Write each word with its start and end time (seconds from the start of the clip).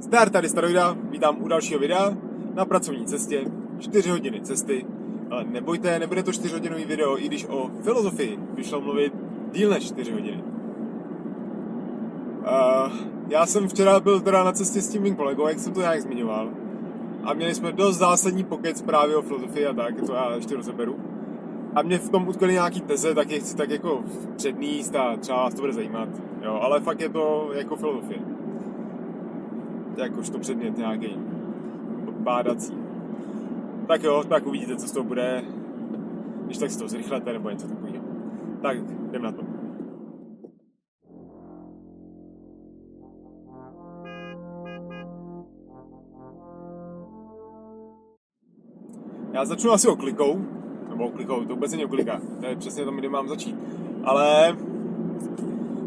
Zdar, 0.00 0.30
tady 0.30 0.48
Staroida, 0.48 0.96
vítám 1.10 1.42
u 1.42 1.48
dalšího 1.48 1.80
videa 1.80 2.16
na 2.54 2.64
pracovní 2.64 3.06
cestě, 3.06 3.44
4 3.78 4.10
hodiny 4.10 4.40
cesty, 4.40 4.86
ale 5.30 5.44
nebojte, 5.44 5.98
nebude 5.98 6.22
to 6.22 6.32
4 6.32 6.54
hodinový 6.54 6.84
video, 6.84 7.18
i 7.18 7.26
když 7.26 7.46
o 7.46 7.70
filozofii 7.82 8.38
vyšlo 8.54 8.80
mluvit 8.80 9.12
díl 9.52 9.70
než 9.70 9.86
4 9.86 10.12
hodiny. 10.12 10.44
Uh, 12.40 12.92
já 13.28 13.46
jsem 13.46 13.68
včera 13.68 14.00
byl 14.00 14.20
teda 14.20 14.44
na 14.44 14.52
cestě 14.52 14.82
s 14.82 14.88
tím 14.88 15.02
mým 15.02 15.16
kolegou, 15.16 15.48
jak 15.48 15.58
jsem 15.58 15.72
to 15.72 15.80
nějak 15.80 16.00
zmiňoval, 16.00 16.50
a 17.24 17.34
měli 17.34 17.54
jsme 17.54 17.72
dost 17.72 17.96
zásadní 17.96 18.44
pokec 18.44 18.82
právě 18.82 19.16
o 19.16 19.22
filozofii 19.22 19.66
a 19.66 19.74
tak, 19.74 20.02
to 20.06 20.12
já 20.12 20.34
ještě 20.34 20.56
rozeberu. 20.56 20.96
A 21.74 21.82
mě 21.82 21.98
v 21.98 22.10
tom 22.10 22.28
utkali 22.28 22.52
nějaký 22.52 22.80
teze, 22.80 23.14
tak 23.14 23.30
je 23.30 23.40
chci 23.40 23.56
tak 23.56 23.70
jako 23.70 24.04
předníst 24.36 24.96
a 24.96 25.16
třeba 25.16 25.38
vás 25.38 25.54
to 25.54 25.60
bude 25.60 25.72
zajímat, 25.72 26.08
jo, 26.42 26.58
ale 26.62 26.80
fakt 26.80 27.00
je 27.00 27.08
to 27.08 27.50
jako 27.54 27.76
filozofie 27.76 28.37
jakož 30.02 30.30
to 30.30 30.38
předmět 30.38 30.78
nějaký 30.78 31.16
bádací. 32.18 32.74
Tak 33.86 34.02
jo, 34.02 34.24
tak 34.28 34.46
uvidíte, 34.46 34.76
co 34.76 34.88
z 34.88 34.92
toho 34.92 35.04
bude, 35.04 35.44
když 36.44 36.58
tak 36.58 36.70
si 36.70 36.78
to 36.78 36.88
zrychlete 36.88 37.32
nebo 37.32 37.50
něco 37.50 37.68
takového. 37.68 38.04
Tak, 38.62 38.76
jdem 39.08 39.22
na 39.22 39.32
to. 39.32 39.42
Já 49.32 49.44
začnu 49.44 49.70
asi 49.70 49.88
oklikou, 49.88 50.40
nebo 50.88 51.06
oklikou, 51.06 51.44
to 51.44 51.54
vůbec 51.54 51.70
není 51.70 51.84
oklika, 51.84 52.20
to 52.40 52.46
je 52.46 52.56
přesně 52.56 52.84
tam, 52.84 52.96
kde 52.96 53.08
mám 53.08 53.28
začít. 53.28 53.56
Ale 54.04 54.56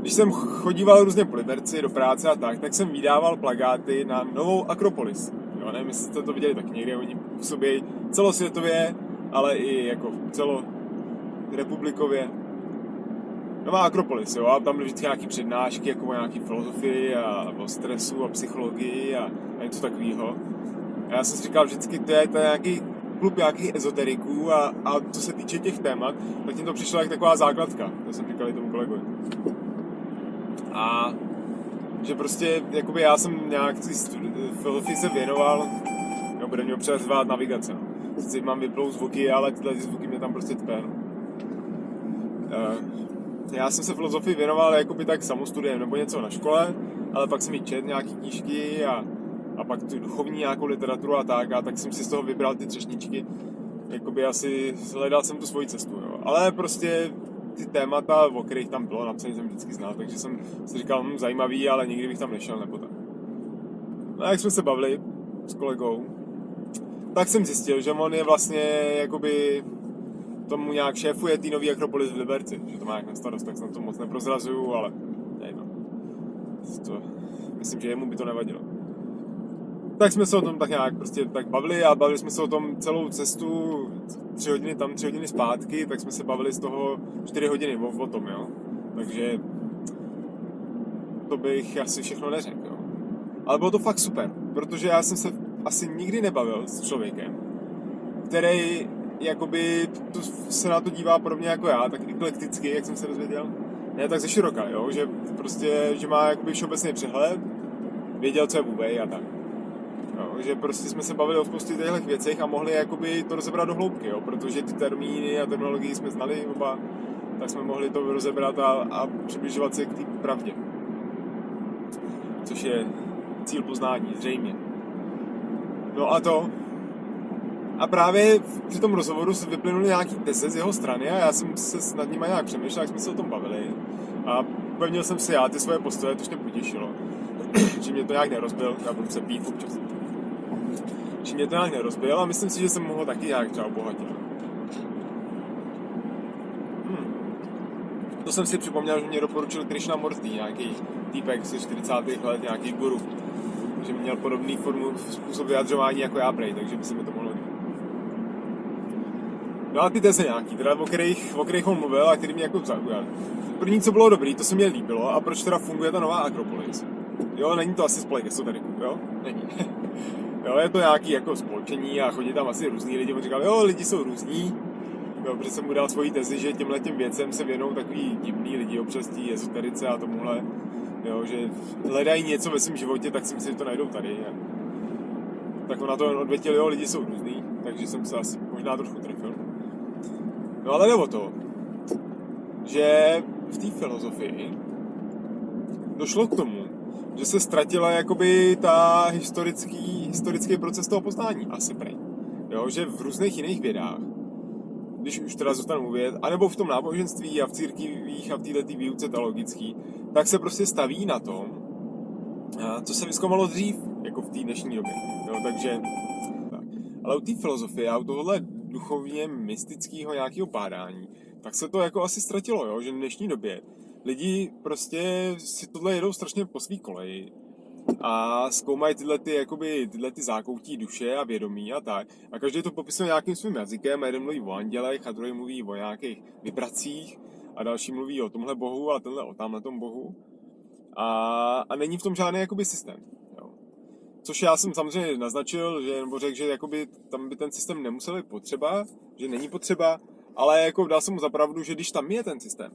když 0.01 0.13
jsem 0.13 0.31
chodíval 0.31 1.03
různě 1.03 1.25
po 1.25 1.35
Liberci 1.35 1.81
do 1.81 1.89
práce 1.89 2.29
a 2.29 2.35
tak, 2.35 2.59
tak 2.59 2.73
jsem 2.73 2.89
vydával 2.89 3.37
plagáty 3.37 4.05
na 4.05 4.27
novou 4.33 4.71
Akropolis. 4.71 5.33
Jo, 5.59 5.71
nevím, 5.71 5.87
jestli 5.87 6.03
jste 6.03 6.21
to 6.21 6.33
viděli 6.33 6.55
tak 6.55 6.73
někde, 6.73 6.97
oni 6.97 7.15
působí 7.15 7.83
celosvětově, 8.11 8.95
ale 9.31 9.55
i 9.55 9.87
jako 9.87 10.11
celo 10.31 10.63
republikově. 11.55 12.29
Nová 13.65 13.81
Akropolis, 13.81 14.35
jo, 14.35 14.45
a 14.45 14.59
tam 14.59 14.75
byly 14.75 14.85
vždycky 14.85 15.05
nějaké 15.05 15.27
přednášky, 15.27 15.89
jako 15.89 16.05
o 16.05 16.13
nějaké 16.13 16.39
filozofii 16.39 17.15
a 17.15 17.53
o 17.57 17.67
stresu 17.67 18.23
a 18.23 18.27
psychologii 18.27 19.15
a, 19.15 19.29
a 19.59 19.63
něco 19.63 19.81
takového. 19.81 20.35
A 21.09 21.15
já 21.15 21.23
jsem 21.23 21.37
si 21.37 21.43
říkal 21.43 21.65
vždycky, 21.65 21.99
to 21.99 22.11
je, 22.11 22.27
to 22.27 22.37
nějaký 22.37 22.81
klub 23.19 23.37
nějakých 23.37 23.75
ezoteriků 23.75 24.53
a, 24.53 24.73
a 24.85 24.99
co 25.11 25.21
se 25.21 25.33
týče 25.33 25.59
těch 25.59 25.79
témat, 25.79 26.15
tak 26.45 26.55
tím 26.55 26.65
to 26.65 26.73
přišlo 26.73 26.99
jak 26.99 27.09
taková 27.09 27.35
základka, 27.35 27.91
to 28.05 28.13
jsem 28.13 28.27
říkal 28.27 28.49
i 28.49 28.53
tomu 28.53 28.69
kolegovi. 28.69 29.01
A 30.73 31.13
že 32.03 32.15
prostě, 32.15 32.61
jakoby 32.71 33.01
já 33.01 33.17
jsem 33.17 33.49
nějak 33.49 33.75
filozofii 34.61 34.95
se 34.95 35.09
věnoval, 35.09 35.67
no 36.39 36.47
bude 36.47 36.63
mě 36.63 36.73
občas 36.73 37.01
zvát 37.01 37.27
navigace. 37.27 37.73
No. 37.73 37.79
Sice 38.21 38.41
mám 38.41 38.59
vyplou 38.59 38.91
zvuky, 38.91 39.31
ale 39.31 39.51
tyhle 39.51 39.75
zvuky 39.75 40.07
mě 40.07 40.19
tam 40.19 40.33
prostě 40.33 40.55
tpe. 40.55 40.81
No. 40.81 40.87
Uh, 40.87 40.93
já 43.51 43.71
jsem 43.71 43.83
se 43.83 43.93
filozofii 43.93 44.35
věnoval 44.35 44.73
jakoby 44.73 45.05
tak 45.05 45.23
samostudiem 45.23 45.79
nebo 45.79 45.95
něco 45.95 46.21
na 46.21 46.29
škole, 46.29 46.75
ale 47.13 47.27
pak 47.27 47.41
jsem 47.41 47.51
mi 47.51 47.59
čet 47.59 47.85
nějaký 47.85 48.15
knížky 48.15 48.85
a, 48.85 49.05
a 49.57 49.63
pak 49.63 49.83
tu 49.83 49.99
duchovní 49.99 50.39
nějakou 50.39 50.65
literaturu 50.65 51.17
a 51.17 51.23
tak, 51.23 51.51
a 51.51 51.61
tak 51.61 51.77
jsem 51.77 51.91
si 51.91 52.03
z 52.03 52.07
toho 52.07 52.23
vybral 52.23 52.55
ty 52.55 52.65
třešničky. 52.65 53.25
Jakoby 53.89 54.25
asi 54.25 54.73
hledal 54.93 55.23
jsem 55.23 55.37
tu 55.37 55.45
svoji 55.45 55.67
cestu, 55.67 55.95
jo. 55.95 56.19
Ale 56.23 56.51
prostě 56.51 57.11
ty 57.55 57.65
témata, 57.65 58.27
o 58.27 58.43
kterých 58.43 58.69
tam 58.69 58.85
bylo 58.85 59.05
napsané, 59.05 59.33
jsem 59.33 59.47
vždycky 59.47 59.73
znal, 59.73 59.93
takže 59.93 60.19
jsem 60.19 60.39
si 60.65 60.77
říkal, 60.77 61.03
hm, 61.03 61.17
zajímavý, 61.17 61.69
ale 61.69 61.87
nikdy 61.87 62.07
bych 62.07 62.19
tam 62.19 62.31
nešel 62.31 62.59
nebo 62.59 62.77
tak. 62.77 62.89
No 64.17 64.25
a 64.25 64.31
jak 64.31 64.39
jsme 64.39 64.51
se 64.51 64.61
bavili 64.61 65.01
s 65.47 65.53
kolegou, 65.53 66.05
tak 67.13 67.27
jsem 67.27 67.45
zjistil, 67.45 67.81
že 67.81 67.91
on 67.91 68.13
je 68.13 68.23
vlastně 68.23 68.61
jakoby 68.97 69.63
tomu 70.49 70.73
nějak 70.73 70.95
šéfuje 70.95 71.37
tý 71.37 71.49
nový 71.49 71.71
Akropolis 71.71 72.11
v 72.11 72.17
Liberci, 72.17 72.61
že 72.67 72.77
to 72.77 72.85
má 72.85 72.95
jak 72.95 73.07
na 73.07 73.15
starost, 73.15 73.43
tak 73.43 73.57
se 73.57 73.65
na 73.65 73.71
to 73.71 73.81
moc 73.81 73.97
neprozrazuju, 73.97 74.73
ale 74.73 74.91
nejno. 75.39 75.65
To, 76.85 77.01
myslím, 77.57 77.81
že 77.81 77.89
jemu 77.89 78.05
by 78.05 78.15
to 78.15 78.25
nevadilo. 78.25 78.70
Tak 80.01 80.11
jsme 80.11 80.25
se 80.25 80.37
o 80.37 80.41
tom 80.41 80.57
tak 80.57 80.69
nějak 80.69 80.95
prostě 80.95 81.25
tak 81.25 81.47
bavili 81.47 81.83
a 81.83 81.95
bavili 81.95 82.17
jsme 82.17 82.31
se 82.31 82.41
o 82.41 82.47
tom 82.47 82.75
celou 82.79 83.09
cestu, 83.09 83.89
tři 84.35 84.49
hodiny 84.49 84.75
tam, 84.75 84.93
tři 84.93 85.05
hodiny 85.05 85.27
zpátky, 85.27 85.85
tak 85.85 85.99
jsme 85.99 86.11
se 86.11 86.23
bavili 86.23 86.53
z 86.53 86.59
toho 86.59 86.97
čtyři 87.25 87.47
hodiny 87.47 87.77
o, 87.77 88.03
o 88.03 88.07
tom, 88.07 88.27
jo. 88.27 88.47
Takže 88.95 89.39
to 91.29 91.37
bych 91.37 91.77
asi 91.77 92.01
všechno 92.01 92.29
neřekl, 92.29 92.59
jo. 92.65 92.77
Ale 93.45 93.57
bylo 93.57 93.71
to 93.71 93.79
fakt 93.79 93.99
super, 93.99 94.31
protože 94.53 94.87
já 94.87 95.03
jsem 95.03 95.17
se 95.17 95.31
asi 95.65 95.87
nikdy 95.87 96.21
nebavil 96.21 96.63
s 96.67 96.81
člověkem, 96.81 97.37
který 98.25 98.89
jakoby 99.19 99.87
to, 100.13 100.21
se 100.49 100.69
na 100.69 100.81
to 100.81 100.89
dívá 100.89 101.19
podobně 101.19 101.47
jako 101.47 101.67
já, 101.67 101.89
tak 101.89 102.09
eklekticky, 102.09 102.75
jak 102.75 102.85
jsem 102.85 102.95
se 102.95 103.07
dozvěděl. 103.07 103.47
Ne 103.95 104.07
tak 104.07 104.19
ze 104.19 104.29
široka, 104.29 104.69
jo, 104.69 104.91
že 104.91 105.09
prostě, 105.37 105.93
že 105.93 106.07
má 106.07 106.29
jakoby 106.29 106.53
všeobecný 106.53 106.93
přehled, 106.93 107.39
věděl, 108.19 108.47
co 108.47 108.57
je 108.57 108.63
vůbec 108.63 108.97
a 109.03 109.05
tak. 109.05 109.40
Jo, 110.17 110.35
že 110.39 110.55
prostě 110.55 110.89
jsme 110.89 111.03
se 111.03 111.13
bavili 111.13 111.39
o 111.39 111.45
spoustě 111.45 111.73
těchto 111.73 112.07
věcech 112.07 112.41
a 112.41 112.45
mohli 112.45 112.71
jakoby 112.71 113.23
to 113.23 113.35
rozebrat 113.35 113.67
do 113.67 113.75
hloubky, 113.75 114.07
jo, 114.07 114.21
protože 114.21 114.61
ty 114.61 114.73
termíny 114.73 115.41
a 115.41 115.45
terminologii 115.45 115.95
jsme 115.95 116.11
znali 116.11 116.45
oba, 116.55 116.79
tak 117.39 117.49
jsme 117.49 117.63
mohli 117.63 117.89
to 117.89 118.13
rozebrat 118.13 118.59
a, 118.59 118.67
a 118.91 119.07
přibližovat 119.27 119.75
se 119.75 119.85
k 119.85 119.93
té 119.93 120.03
pravdě. 120.21 120.51
Což 122.43 122.63
je 122.63 122.85
cíl 123.45 123.63
poznání, 123.63 124.13
zřejmě. 124.17 124.55
No 125.95 126.11
a 126.11 126.19
to. 126.19 126.49
A 127.79 127.87
právě 127.87 128.39
při 128.69 128.79
tom 128.79 128.93
rozhovoru 128.93 129.33
se 129.33 129.49
vyplynuly 129.49 129.85
nějaký 129.85 130.15
teze 130.15 130.49
z 130.49 130.55
jeho 130.55 130.73
strany 130.73 131.09
a 131.09 131.17
já 131.17 131.31
jsem 131.31 131.57
se 131.57 131.97
nad 131.97 132.11
nimi 132.11 132.25
nějak 132.27 132.45
přemýšlel, 132.45 132.83
jak 132.83 132.89
jsme 132.89 132.99
se 132.99 133.09
o 133.09 133.13
tom 133.13 133.29
bavili. 133.29 133.71
A 134.25 134.43
pevnil 134.79 135.03
jsem 135.03 135.19
si 135.19 135.33
já 135.33 135.49
ty 135.49 135.59
svoje 135.59 135.79
postoje, 135.79 136.15
to 136.15 136.23
mě 136.27 136.37
potěšilo. 136.37 136.89
že 137.81 137.91
mě 137.91 138.03
to 138.03 138.13
nějak 138.13 138.29
nerozbil, 138.29 138.75
já 138.85 138.93
budu 138.93 139.09
se 139.09 139.21
pít 139.21 139.47
občas 139.47 139.80
že 141.25 141.35
mě 141.35 141.47
to 141.47 141.55
nějak 141.55 141.71
nerozbil 141.71 142.19
a 142.19 142.25
myslím 142.25 142.49
si, 142.49 142.61
že 142.61 142.69
jsem 142.69 142.83
mohl 142.83 143.05
taky 143.05 143.25
nějak 143.25 143.51
třeba 143.51 143.67
obohatit. 143.67 144.07
Hmm. 146.85 147.13
To 148.23 148.31
jsem 148.31 148.45
si 148.45 148.57
připomněl, 148.57 148.99
že 148.99 149.07
mě 149.07 149.21
doporučil 149.21 149.65
Krishna 149.65 149.95
Murthy, 149.95 150.29
nějaký 150.29 150.75
týpek 151.11 151.45
ze 151.45 151.59
40. 151.59 151.93
let, 152.23 152.41
nějaký 152.41 152.71
guru, 152.71 153.01
že 153.87 153.93
měl 153.93 154.15
podobný 154.15 154.57
formu, 154.57 154.91
způsob 155.09 155.47
vyjadřování 155.47 155.99
jako 155.99 156.17
já 156.17 156.31
prej, 156.31 156.53
takže 156.53 156.77
by 156.77 156.83
se 156.83 156.93
mi 156.93 157.03
to 157.03 157.11
mohlo 157.11 157.29
líbit. 157.29 157.51
No 159.73 159.81
a 159.81 159.89
ty 159.89 160.01
teze 160.01 160.23
nějaký, 160.23 160.55
teda 160.55 160.75
o 160.75 160.85
kterých, 160.85 161.37
o 161.37 161.43
kterých 161.43 161.67
on 161.67 161.79
mluvil 161.79 162.09
a 162.09 162.17
který 162.17 162.33
mě 162.33 162.43
jako 162.43 162.59
zaujal. 162.63 163.05
První, 163.59 163.81
co 163.81 163.91
bylo 163.91 164.09
dobrý, 164.09 164.35
to 164.35 164.43
se 164.43 164.55
mě 164.55 164.65
líbilo 164.65 165.09
a 165.09 165.21
proč 165.21 165.43
teda 165.43 165.57
funguje 165.57 165.91
ta 165.91 165.99
nová 165.99 166.17
Akropolis. 166.17 166.85
Jo, 167.35 167.55
není 167.55 167.73
to 167.73 167.85
asi 167.85 168.01
spolek 168.01 168.25
esoteriku, 168.25 168.67
jo? 168.81 168.97
Není. 169.23 169.41
Jo, 170.45 170.57
je 170.57 170.69
to 170.69 170.77
nějaký 170.77 171.11
jako 171.11 171.35
spolčení 171.35 172.01
a 172.01 172.11
chodí 172.11 172.33
tam 172.33 172.47
asi 172.47 172.69
různí 172.69 172.97
lidi. 172.97 173.13
On 173.13 173.21
říkal, 173.21 173.43
jo, 173.43 173.63
lidi 173.63 173.85
jsou 173.85 174.03
různí. 174.03 174.55
Jo, 175.25 175.35
protože 175.35 175.49
jsem 175.49 175.65
mu 175.65 175.73
dal 175.73 175.89
svoji 175.89 176.11
tezi, 176.11 176.39
že 176.39 176.53
těmhle 176.53 176.79
těm 176.79 176.97
věcem 176.97 177.33
se 177.33 177.43
věnou 177.43 177.69
takový 177.69 178.17
divný 178.23 178.57
lidi 178.57 178.79
občas 178.79 179.07
tí 179.07 179.33
ezoterice 179.33 179.87
a 179.87 179.97
tomuhle. 179.97 180.43
Jo, 181.03 181.25
že 181.25 181.49
hledají 181.89 182.23
něco 182.23 182.49
ve 182.49 182.59
svém 182.59 182.77
životě, 182.77 183.11
tak 183.11 183.25
si 183.25 183.35
myslím, 183.35 183.53
že 183.53 183.57
to 183.57 183.65
najdou 183.65 183.85
tady. 183.85 184.17
A 184.17 184.33
tak 185.67 185.81
on 185.81 185.89
na 185.89 185.97
to 185.97 186.21
odvětil, 186.21 186.55
jo, 186.55 186.67
lidi 186.67 186.87
jsou 186.87 187.05
různý, 187.05 187.43
takže 187.63 187.87
jsem 187.87 188.05
se 188.05 188.15
asi 188.15 188.39
možná 188.53 188.77
trošku 188.77 188.99
trefil. 188.99 189.33
No 190.63 190.71
ale 190.71 190.87
nebo 190.87 191.07
to, 191.07 191.31
že 192.65 193.23
v 193.51 193.57
té 193.57 193.67
filozofii 193.67 194.57
došlo 195.97 196.27
k 196.27 196.35
tomu, 196.35 196.60
že 197.21 197.25
se 197.25 197.39
ztratila 197.39 197.91
jakoby 197.91 198.57
ta 198.61 199.05
historický, 199.09 200.07
historický 200.07 200.57
proces 200.57 200.87
toho 200.87 201.01
poznání, 201.01 201.45
asi 201.49 201.73
prej. 201.73 201.97
Jo, 202.49 202.69
že 202.69 202.85
v 202.85 203.01
různých 203.01 203.37
jiných 203.37 203.61
vědách, 203.61 203.99
když 204.97 205.19
už 205.19 205.35
teda 205.35 205.53
zůstanu 205.53 205.81
mluvit, 205.81 206.15
anebo 206.21 206.49
v 206.49 206.55
tom 206.55 206.67
náboženství 206.67 207.41
a 207.41 207.47
v 207.47 207.51
církvích 207.51 208.31
a 208.31 208.35
v 208.35 208.41
této 208.41 208.77
výuce 208.77 209.09
teologický, 209.09 209.75
tak 210.13 210.27
se 210.27 210.39
prostě 210.39 210.65
staví 210.65 211.05
na 211.05 211.19
tom, 211.19 211.45
co 212.83 212.93
se 212.93 213.05
vyzkoumalo 213.05 213.47
dřív, 213.47 213.75
jako 214.03 214.21
v 214.21 214.29
té 214.29 214.39
dnešní 214.39 214.75
době. 214.75 214.93
Jo, 215.27 215.35
takže, 215.43 215.81
tak. 216.49 216.63
Ale 217.03 217.17
u 217.17 217.21
té 217.21 217.35
filozofie 217.35 217.89
a 217.89 217.97
u 217.97 218.03
tohohle 218.03 218.39
duchovně 218.67 219.27
mystického 219.27 220.13
nějakého 220.13 220.47
pádání, 220.47 221.07
tak 221.41 221.55
se 221.55 221.67
to 221.67 221.79
jako 221.79 222.03
asi 222.03 222.21
ztratilo, 222.21 222.65
jo, 222.65 222.81
že 222.81 222.91
v 222.91 222.95
dnešní 222.95 223.27
době 223.27 223.61
lidi 224.05 224.53
prostě 224.63 225.35
si 225.37 225.67
tohle 225.67 225.95
jedou 225.95 226.13
strašně 226.13 226.45
po 226.45 226.59
svý 226.59 226.79
koleji 226.79 227.31
a 228.01 228.51
zkoumají 228.51 228.95
tyhle, 228.95 229.19
ty, 229.19 229.33
jakoby, 229.33 229.87
tyhle 229.87 230.11
ty 230.11 230.21
zákoutí 230.21 230.77
duše 230.77 231.15
a 231.15 231.23
vědomí 231.23 231.73
a 231.73 231.81
tak. 231.81 232.07
A 232.31 232.39
každý 232.39 232.61
to 232.61 232.71
popisuje 232.71 233.07
nějakým 233.07 233.35
svým 233.35 233.55
jazykem, 233.55 234.03
a 234.03 234.05
jeden 234.05 234.23
mluví 234.23 234.41
o 234.41 234.51
andělech 234.51 235.07
a 235.07 235.11
druhý 235.11 235.33
mluví 235.33 235.63
o 235.63 235.75
nějakých 235.75 236.23
vibracích 236.43 237.19
a 237.55 237.63
další 237.63 237.91
mluví 237.91 238.21
o 238.21 238.29
tomhle 238.29 238.55
bohu 238.55 238.91
a 238.91 238.99
tenhle 238.99 239.23
o 239.23 239.33
tamhle 239.33 239.61
tom 239.61 239.79
bohu. 239.79 240.15
A, 240.97 241.05
a 241.69 241.75
není 241.75 241.97
v 241.97 242.01
tom 242.01 242.15
žádný 242.15 242.39
jakoby 242.39 242.65
systém. 242.65 243.03
Jo. 243.37 243.49
Což 244.21 244.41
já 244.41 244.57
jsem 244.57 244.73
samozřejmě 244.73 245.17
naznačil, 245.17 245.81
že, 245.81 246.01
nebo 246.01 246.19
řekl, 246.19 246.35
že 246.35 246.47
jakoby 246.47 246.87
tam 247.09 247.29
by 247.29 247.35
ten 247.35 247.51
systém 247.51 247.83
nemusel 247.83 248.15
být 248.15 248.25
potřeba, 248.25 248.85
že 249.15 249.27
není 249.27 249.49
potřeba, 249.49 249.99
ale 250.35 250.61
jako 250.61 250.87
dal 250.87 251.01
jsem 251.01 251.13
mu 251.13 251.19
zapravdu, 251.19 251.63
že 251.63 251.75
když 251.75 251.91
tam 251.91 252.11
je 252.11 252.23
ten 252.23 252.39
systém, 252.39 252.71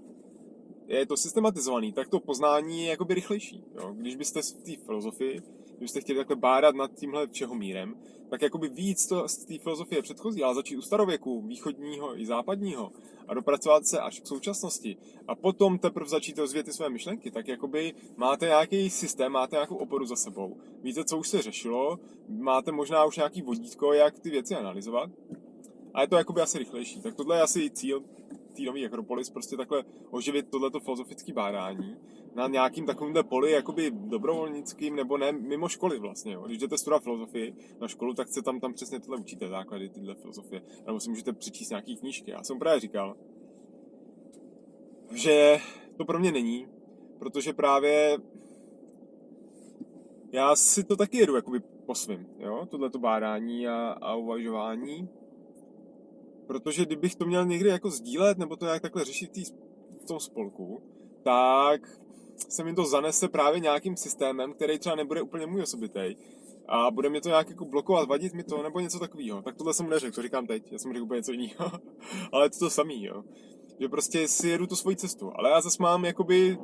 je 0.86 1.06
to 1.06 1.16
systematizovaný, 1.16 1.92
tak 1.92 2.08
to 2.08 2.20
poznání 2.20 2.84
je 2.84 2.90
jakoby 2.90 3.14
rychlejší. 3.14 3.64
Jo? 3.74 3.92
Když 3.92 4.16
byste 4.16 4.42
v 4.42 4.52
té 4.52 4.72
filozofii, 4.84 5.42
kdybyste 5.76 6.00
chtěli 6.00 6.18
takhle 6.18 6.36
bádat 6.36 6.74
nad 6.74 6.94
tímhle 6.94 7.26
všeho 7.26 7.54
mírem, 7.54 7.96
tak 8.30 8.42
jakoby 8.42 8.68
víc 8.68 9.06
to 9.06 9.28
z 9.28 9.36
té 9.36 9.58
filozofie 9.58 10.02
předchozí, 10.02 10.42
ale 10.42 10.54
začít 10.54 10.76
u 10.76 10.82
starověku, 10.82 11.42
východního 11.42 12.20
i 12.20 12.26
západního 12.26 12.92
a 13.28 13.34
dopracovat 13.34 13.86
se 13.86 14.00
až 14.00 14.20
k 14.20 14.26
současnosti 14.26 14.96
a 15.28 15.34
potom 15.34 15.78
teprve 15.78 16.08
začít 16.08 16.38
rozvíjet 16.38 16.64
ty 16.64 16.72
své 16.72 16.88
myšlenky, 16.88 17.30
tak 17.30 17.48
jakoby 17.48 17.94
máte 18.16 18.46
nějaký 18.46 18.90
systém, 18.90 19.32
máte 19.32 19.56
nějakou 19.56 19.76
oporu 19.76 20.06
za 20.06 20.16
sebou. 20.16 20.56
Víte, 20.82 21.04
co 21.04 21.18
už 21.18 21.28
se 21.28 21.42
řešilo, 21.42 21.98
máte 22.28 22.72
možná 22.72 23.04
už 23.04 23.16
nějaký 23.16 23.42
vodítko, 23.42 23.92
jak 23.92 24.18
ty 24.18 24.30
věci 24.30 24.54
analyzovat 24.54 25.10
a 25.94 26.00
je 26.00 26.08
to 26.08 26.16
jakoby 26.16 26.40
asi 26.40 26.58
rychlejší. 26.58 27.00
Tak 27.00 27.14
tohle 27.14 27.36
je 27.36 27.42
asi 27.42 27.70
cíl 27.70 28.02
té 28.56 28.62
nové 28.62 28.84
Akropolis, 28.84 29.30
prostě 29.30 29.56
takhle 29.56 29.84
oživit 30.10 30.50
tohleto 30.50 30.80
filozofické 30.80 31.32
bádání 31.32 31.96
na 32.34 32.48
nějakým 32.48 32.86
takovýmhle 32.86 33.22
poli, 33.22 33.52
jakoby 33.52 33.90
dobrovolnickým, 33.90 34.96
nebo 34.96 35.18
ne, 35.18 35.32
mimo 35.32 35.68
školy 35.68 35.98
vlastně. 35.98 36.32
Jo. 36.32 36.42
Když 36.46 36.58
jdete 36.58 36.78
studovat 36.78 37.02
filozofii 37.02 37.54
na 37.80 37.88
školu, 37.88 38.14
tak 38.14 38.28
se 38.28 38.42
tam, 38.42 38.60
tam 38.60 38.74
přesně 38.74 39.00
tohle 39.00 39.16
učíte, 39.18 39.48
základy 39.48 39.88
tyhle 39.88 40.14
filozofie. 40.14 40.62
Nebo 40.86 41.00
si 41.00 41.10
můžete 41.10 41.32
přečíst 41.32 41.70
nějaké 41.70 41.94
knížky. 41.94 42.30
Já 42.30 42.42
jsem 42.42 42.58
právě 42.58 42.80
říkal, 42.80 43.16
že 45.10 45.58
to 45.96 46.04
pro 46.04 46.18
mě 46.18 46.32
není, 46.32 46.68
protože 47.18 47.52
právě 47.52 48.18
já 50.32 50.56
si 50.56 50.84
to 50.84 50.96
taky 50.96 51.18
jedu 51.18 51.36
jakoby 51.36 51.60
po 51.86 51.94
svým, 51.94 52.26
jo, 52.38 52.66
tohleto 52.70 52.98
bádání 52.98 53.68
a, 53.68 53.88
a 54.00 54.14
uvažování, 54.14 55.08
protože 56.46 56.84
kdybych 56.84 57.14
to 57.14 57.26
měl 57.26 57.46
někdy 57.46 57.68
jako 57.68 57.90
sdílet, 57.90 58.38
nebo 58.38 58.56
to 58.56 58.64
nějak 58.64 58.82
takhle 58.82 59.04
řešit 59.04 59.30
tý, 59.30 59.44
v 60.02 60.06
tom 60.06 60.20
spolku, 60.20 60.82
tak 61.22 61.80
se 62.48 62.64
mi 62.64 62.74
to 62.74 62.84
zanese 62.84 63.28
právě 63.28 63.60
nějakým 63.60 63.96
systémem, 63.96 64.52
který 64.52 64.78
třeba 64.78 64.96
nebude 64.96 65.22
úplně 65.22 65.46
můj 65.46 65.62
osobitý 65.62 66.16
a 66.68 66.90
bude 66.90 67.10
mě 67.10 67.20
to 67.20 67.28
nějak 67.28 67.48
jako 67.48 67.64
blokovat, 67.64 68.08
vadit 68.08 68.34
mi 68.34 68.44
to, 68.44 68.62
nebo 68.62 68.80
něco 68.80 68.98
takového. 68.98 69.42
Tak 69.42 69.56
tohle 69.56 69.74
jsem 69.74 69.88
neřekl, 69.88 70.14
to 70.14 70.22
říkám 70.22 70.46
teď, 70.46 70.72
já 70.72 70.78
jsem 70.78 70.92
řekl 70.92 71.04
úplně 71.04 71.18
něco 71.18 71.32
jiného, 71.32 71.70
ale 72.32 72.50
to 72.50 72.58
to 72.58 72.70
samý, 72.70 73.04
jo. 73.04 73.24
Že 73.80 73.88
prostě 73.88 74.28
si 74.28 74.48
jedu 74.48 74.66
tu 74.66 74.76
svoji 74.76 74.96
cestu, 74.96 75.32
ale 75.34 75.50
já 75.50 75.60
zase 75.60 75.82
mám 75.82 76.04
jakoby, 76.04 76.58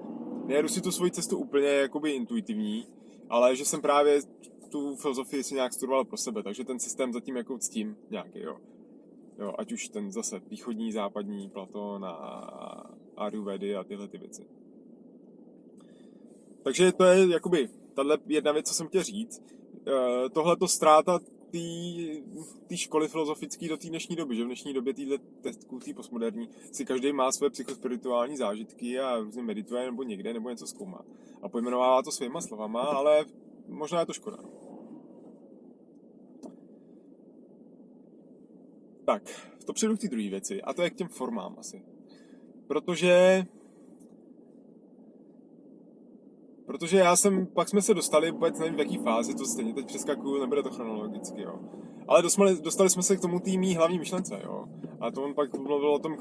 nejedu 0.47 0.69
si 0.69 0.81
tu 0.81 0.93
svoji 0.93 1.11
cestu 1.11 1.39
úplně 1.39 1.69
jakoby 1.69 2.11
intuitivní, 2.11 2.87
ale 3.29 3.57
že 3.57 3.65
jsem 3.65 3.81
právě 3.81 4.21
tu 4.69 4.97
filozofii 4.97 5.45
si 5.45 5.55
nějak 5.55 5.73
studoval 5.73 6.05
pro 6.05 6.17
sebe, 6.17 6.43
takže 6.43 6.65
ten 6.65 6.79
systém 6.79 7.13
zatím 7.13 7.37
jako 7.37 7.59
ctím 7.59 7.97
nějaký, 8.11 8.41
jo. 8.41 8.57
Jo 9.39 9.55
ať 9.59 9.73
už 9.73 9.89
ten 9.89 10.13
zase 10.13 10.39
východní, 10.39 10.93
západní, 10.93 11.49
Platon 11.49 12.05
a 12.05 12.91
Ayurvedy 13.17 13.77
a 13.77 13.85
tyhle 13.85 14.09
ty 14.09 14.19
věci. 14.19 14.47
Takže 16.63 16.93
to 16.93 17.05
je 17.05 17.33
jakoby 17.33 17.69
tahle 17.95 18.19
jedna 18.27 18.53
věc, 18.53 18.69
co 18.69 18.75
jsem 18.75 18.89
chtěl 18.89 19.03
říct. 19.03 19.43
Eh, 19.87 20.29
Tohle 20.29 20.57
to 20.57 20.69
ztráta 20.69 21.21
té 22.69 22.77
školy 22.77 23.09
filozofické 23.09 23.69
do 23.69 23.77
té 23.77 23.89
dnešní 23.89 24.17
doby, 24.17 24.37
že 24.37 24.43
v 24.43 24.47
dnešní 24.47 24.73
době 24.73 24.95
téhle 24.95 25.19
té 25.85 25.95
postmoderní, 25.95 26.49
si 26.73 26.85
každý 26.85 27.13
má 27.13 27.33
své 27.33 27.51
psychospirituální 27.51 28.37
zážitky 28.37 29.01
a 29.01 29.19
různě 29.19 29.43
medituje 29.43 29.85
nebo 29.87 30.03
někde, 30.03 30.33
nebo 30.33 30.51
něco 30.51 30.67
zkoumá. 30.67 31.05
A 31.43 31.49
pojmenovává 31.49 32.03
to 32.03 32.13
svýma 32.13 32.41
slovama, 32.41 32.81
ale 32.81 33.25
možná 33.69 34.01
je 34.01 34.07
to 34.07 34.13
škoda. 34.13 34.39
Tak, 39.05 39.23
to 39.67 39.73
přijdu 39.73 39.97
k 39.97 40.01
té 40.01 40.09
druhé 40.09 40.29
věci, 40.29 40.63
a 40.63 40.75
to 40.75 40.83
je 40.83 40.91
k 40.91 40.95
těm 40.95 41.09
formám 41.09 41.55
asi. 41.59 41.83
Protože 42.67 43.45
Protože 46.67 46.99
já 46.99 47.17
jsem, 47.17 47.47
pak 47.47 47.69
jsme 47.69 47.83
se 47.83 47.95
dostali, 47.95 48.31
vůbec 48.31 48.59
nevím 48.59 48.75
v 48.75 48.79
jaký 48.79 48.99
fázi, 48.99 49.35
to 49.35 49.45
stejně 49.45 49.75
teď 49.75 49.87
přeskakuju, 49.87 50.41
nebude 50.41 50.63
to 50.63 50.71
chronologicky, 50.71 51.43
jo. 51.43 51.59
Ale 52.09 52.23
dostali, 52.23 52.61
dostali 52.61 52.91
jsme 52.91 53.03
se 53.03 53.17
k 53.17 53.21
tomu 53.21 53.41
tými 53.41 53.75
hlavní 53.75 53.99
myšlence, 53.99 54.41
jo. 54.45 54.65
A 55.01 55.11
to 55.11 55.23
on 55.23 55.35
pak 55.35 55.59
mluvil 55.59 55.95
o 55.95 55.99
tom 55.99 56.17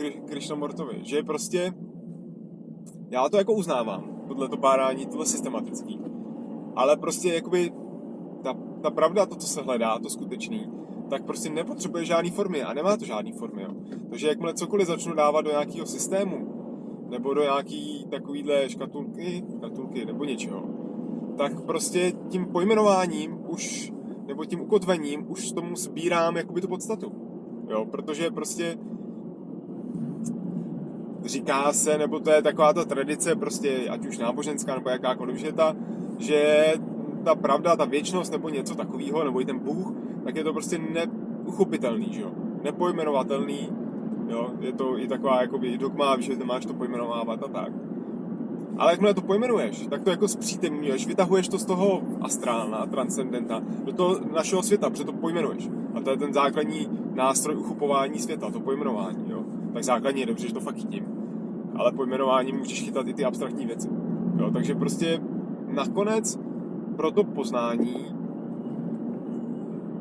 Mortovi, 0.55 0.99
že 1.03 1.23
prostě, 1.23 1.73
já 3.09 3.29
to 3.29 3.37
jako 3.37 3.53
uznávám, 3.53 4.25
tohle 4.27 4.49
to 4.49 4.57
párání, 4.57 5.05
tohle 5.05 5.25
systematický. 5.25 5.99
Ale 6.75 6.97
prostě 6.97 7.33
jakoby 7.33 7.71
ta, 8.43 8.53
ta 8.81 8.91
pravda, 8.91 9.25
to, 9.25 9.35
co 9.35 9.47
se 9.47 9.61
hledá, 9.61 9.99
to 9.99 10.09
skutečný, 10.09 10.71
tak 11.11 11.23
prostě 11.23 11.49
nepotřebuje 11.49 12.05
žádný 12.05 12.31
formy 12.31 12.63
a 12.63 12.73
nemá 12.73 12.97
to 12.97 13.05
žádný 13.05 13.31
formy, 13.31 13.61
jo. 13.63 13.69
Takže 14.09 14.27
jakmile 14.27 14.53
cokoliv 14.53 14.87
začnu 14.87 15.15
dávat 15.15 15.41
do 15.41 15.51
nějakého 15.51 15.85
systému, 15.85 16.47
nebo 17.09 17.33
do 17.33 17.41
nějaký 17.41 18.05
takovýhle 18.09 18.69
škatulky, 18.69 19.43
škatulky 19.57 20.05
nebo 20.05 20.23
něčeho, 20.23 20.63
tak 21.37 21.61
prostě 21.61 22.11
tím 22.29 22.45
pojmenováním 22.45 23.37
už, 23.47 23.93
nebo 24.27 24.45
tím 24.45 24.61
ukotvením 24.61 25.31
už 25.31 25.51
tomu 25.51 25.75
sbírám 25.75 26.37
jakoby 26.37 26.61
tu 26.61 26.67
podstatu. 26.67 27.11
Jo, 27.69 27.85
protože 27.85 28.31
prostě 28.31 28.77
říká 31.25 31.73
se, 31.73 31.97
nebo 31.97 32.19
to 32.19 32.31
je 32.31 32.41
taková 32.41 32.73
ta 32.73 32.85
tradice, 32.85 33.35
prostě 33.35 33.89
ať 33.89 34.05
už 34.05 34.17
náboženská 34.17 34.75
nebo 34.75 34.89
jakákoliv, 34.89 35.37
že 35.37 35.51
ta, 35.51 35.75
že 36.17 36.73
ta 37.23 37.35
pravda, 37.35 37.75
ta 37.75 37.85
věčnost 37.85 38.31
nebo 38.31 38.49
něco 38.49 38.75
takového, 38.75 39.23
nebo 39.23 39.41
i 39.41 39.45
ten 39.45 39.59
Bůh, 39.59 40.00
tak 40.31 40.37
je 40.37 40.43
to 40.43 40.53
prostě 40.53 40.77
neuchopitelný, 40.77 42.07
že 42.11 42.21
jo? 42.21 42.31
nepojmenovatelný 42.63 43.69
Jo? 44.29 44.49
Je 44.59 44.71
to 44.71 44.99
i 44.99 45.07
taková 45.07 45.41
jakoby 45.41 45.77
dogma, 45.77 46.19
že 46.19 46.35
nemáš 46.35 46.65
to 46.65 46.73
pojmenovávat 46.73 47.43
a 47.43 47.47
tak. 47.47 47.73
Ale 48.77 48.91
jakmile 48.91 49.13
to 49.13 49.21
pojmenuješ, 49.21 49.87
tak 49.87 50.01
to 50.01 50.09
jako 50.09 50.27
zpřítemňuješ, 50.27 51.07
vytahuješ 51.07 51.47
to 51.47 51.57
z 51.57 51.65
toho 51.65 52.01
astrálna, 52.21 52.85
transcendenta, 52.85 53.61
do 53.83 53.93
toho 53.93 54.19
našeho 54.33 54.63
světa, 54.63 54.89
protože 54.89 55.03
to 55.03 55.13
pojmenuješ. 55.13 55.69
A 55.95 56.01
to 56.01 56.09
je 56.09 56.17
ten 56.17 56.33
základní 56.33 56.87
nástroj 57.13 57.55
uchopování 57.55 58.19
světa, 58.19 58.51
to 58.51 58.59
pojmenování. 58.59 59.25
Jo? 59.27 59.43
Tak 59.73 59.83
základně 59.83 60.21
je 60.21 60.25
dobře, 60.25 60.47
že 60.47 60.53
to 60.53 60.59
fakt 60.59 60.75
chytím. 60.75 61.05
Ale 61.75 61.91
pojmenováním 61.91 62.57
můžeš 62.57 62.81
chytat 62.81 63.07
i 63.07 63.13
ty 63.13 63.25
abstraktní 63.25 63.65
věci. 63.65 63.89
Jo? 64.37 64.51
Takže 64.51 64.75
prostě 64.75 65.21
nakonec 65.67 66.39
pro 66.95 67.11
to 67.11 67.23
poznání 67.23 68.20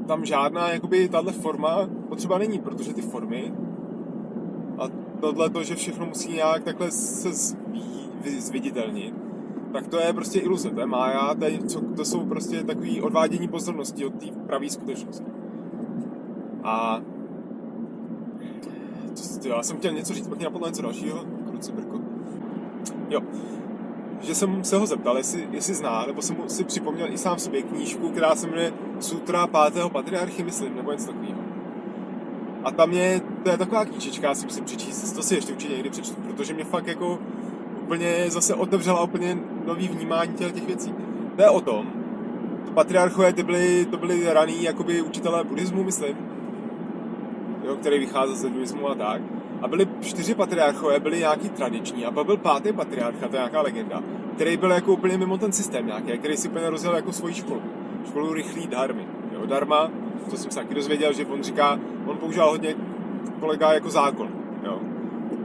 tam 0.06 0.24
žádná 0.24 0.72
jakoby 0.72 1.08
tahle 1.08 1.32
forma 1.32 1.88
potřeba 2.08 2.38
není, 2.38 2.58
protože 2.58 2.94
ty 2.94 3.00
formy 3.02 3.52
a 4.78 4.88
tohle 5.20 5.50
to, 5.50 5.62
že 5.62 5.74
všechno 5.74 6.06
musí 6.06 6.32
nějak 6.32 6.64
takhle 6.64 6.90
se 6.90 7.56
zviditelnit, 8.38 9.14
tak 9.72 9.86
to 9.86 10.00
je 10.00 10.12
prostě 10.12 10.38
iluze, 10.38 10.70
to 10.70 10.80
je 10.80 10.86
mája, 10.86 11.34
to, 11.34 11.44
je, 11.44 11.58
co, 11.58 11.80
to 11.80 12.04
jsou 12.04 12.26
prostě 12.26 12.64
takový 12.64 13.00
odvádění 13.00 13.48
pozornosti 13.48 14.06
od 14.06 14.14
té 14.14 14.26
pravé 14.46 14.70
skutečnosti. 14.70 15.26
A 16.62 17.00
to, 19.42 19.48
já 19.48 19.62
jsem 19.62 19.76
chtěl 19.76 19.92
něco 19.92 20.14
říct, 20.14 20.28
pak 20.28 20.38
mě 20.38 20.44
napadlo 20.44 20.66
něco 20.66 20.82
dalšího, 20.82 21.24
kruci 21.48 21.72
brko. 21.72 22.00
Jo, 23.08 23.20
že 24.20 24.34
jsem 24.34 24.64
se 24.64 24.76
ho 24.76 24.86
zeptal, 24.86 25.16
jestli, 25.16 25.48
jestli 25.50 25.74
zná, 25.74 26.06
nebo 26.06 26.22
jsem 26.22 26.36
si 26.46 26.64
připomněl 26.64 27.12
i 27.12 27.18
sám 27.18 27.38
sobě 27.38 27.62
knížku, 27.62 28.08
která 28.08 28.34
se 28.34 28.46
jmenuje 28.46 28.72
Sutra 29.00 29.46
pátého 29.46 29.90
patriarchy, 29.90 30.42
myslím, 30.42 30.76
nebo 30.76 30.92
něco 30.92 31.06
takového. 31.06 31.40
A 32.64 32.70
tam 32.70 32.92
je, 32.92 33.20
to 33.42 33.50
je 33.50 33.56
taková 33.56 33.84
knížečka, 33.84 34.28
já 34.28 34.34
si 34.34 34.44
musím 34.44 34.64
přečíst, 34.64 35.12
to 35.12 35.22
si 35.22 35.34
ještě 35.34 35.52
určitě 35.52 35.72
někdy 35.72 35.90
přečtu, 35.90 36.14
protože 36.14 36.54
mě 36.54 36.64
fakt 36.64 36.86
jako 36.86 37.18
úplně 37.82 38.24
zase 38.28 38.54
otevřela 38.54 39.02
úplně 39.02 39.38
nový 39.66 39.88
vnímání 39.88 40.32
těch, 40.32 40.52
těch 40.52 40.66
věcí. 40.66 40.94
To 41.36 41.42
je 41.42 41.50
o 41.50 41.60
tom, 41.60 41.92
patriarchové 42.74 43.32
ty 43.32 43.42
byly, 43.42 43.86
to 43.90 43.96
byly 43.96 44.32
raný 44.32 44.62
jakoby 44.62 45.02
učitelé 45.02 45.44
buddhismu, 45.44 45.84
myslím, 45.84 46.16
jo, 47.64 47.76
který 47.76 47.98
vycházel 47.98 48.36
z 48.36 48.44
buddhismu 48.44 48.88
a 48.88 48.94
tak. 48.94 49.22
A 49.62 49.68
byli 49.68 49.88
čtyři 50.00 50.34
patriarchové, 50.34 51.00
byli 51.00 51.18
nějaký 51.18 51.48
tradiční 51.48 52.04
a 52.04 52.10
pak 52.10 52.26
byl 52.26 52.36
pátý 52.36 52.72
patriarcha, 52.72 53.28
to 53.28 53.36
je 53.36 53.40
nějaká 53.40 53.60
legenda, 53.60 54.02
který 54.34 54.56
byl 54.56 54.70
jako 54.70 54.92
úplně 54.92 55.18
mimo 55.18 55.38
ten 55.38 55.52
systém 55.52 55.86
nějaký, 55.86 56.18
který 56.18 56.36
si 56.36 56.48
úplně 56.48 56.70
rozjel 56.70 56.96
jako 56.96 57.12
svoji 57.12 57.34
školu. 57.34 57.62
Školu 58.06 58.32
rychlý 58.32 58.66
dharmy. 58.66 59.06
Jo, 59.32 59.46
dharma 59.46 59.90
to 60.30 60.36
jsem 60.36 60.50
se 60.50 60.60
taky 60.60 60.74
dozvěděl, 60.74 61.12
že 61.12 61.26
on 61.26 61.42
říká, 61.42 61.78
on 62.06 62.16
používal 62.16 62.50
hodně 62.50 62.74
kolega 63.40 63.72
jako 63.72 63.90
zákon, 63.90 64.28
jo. 64.62 64.78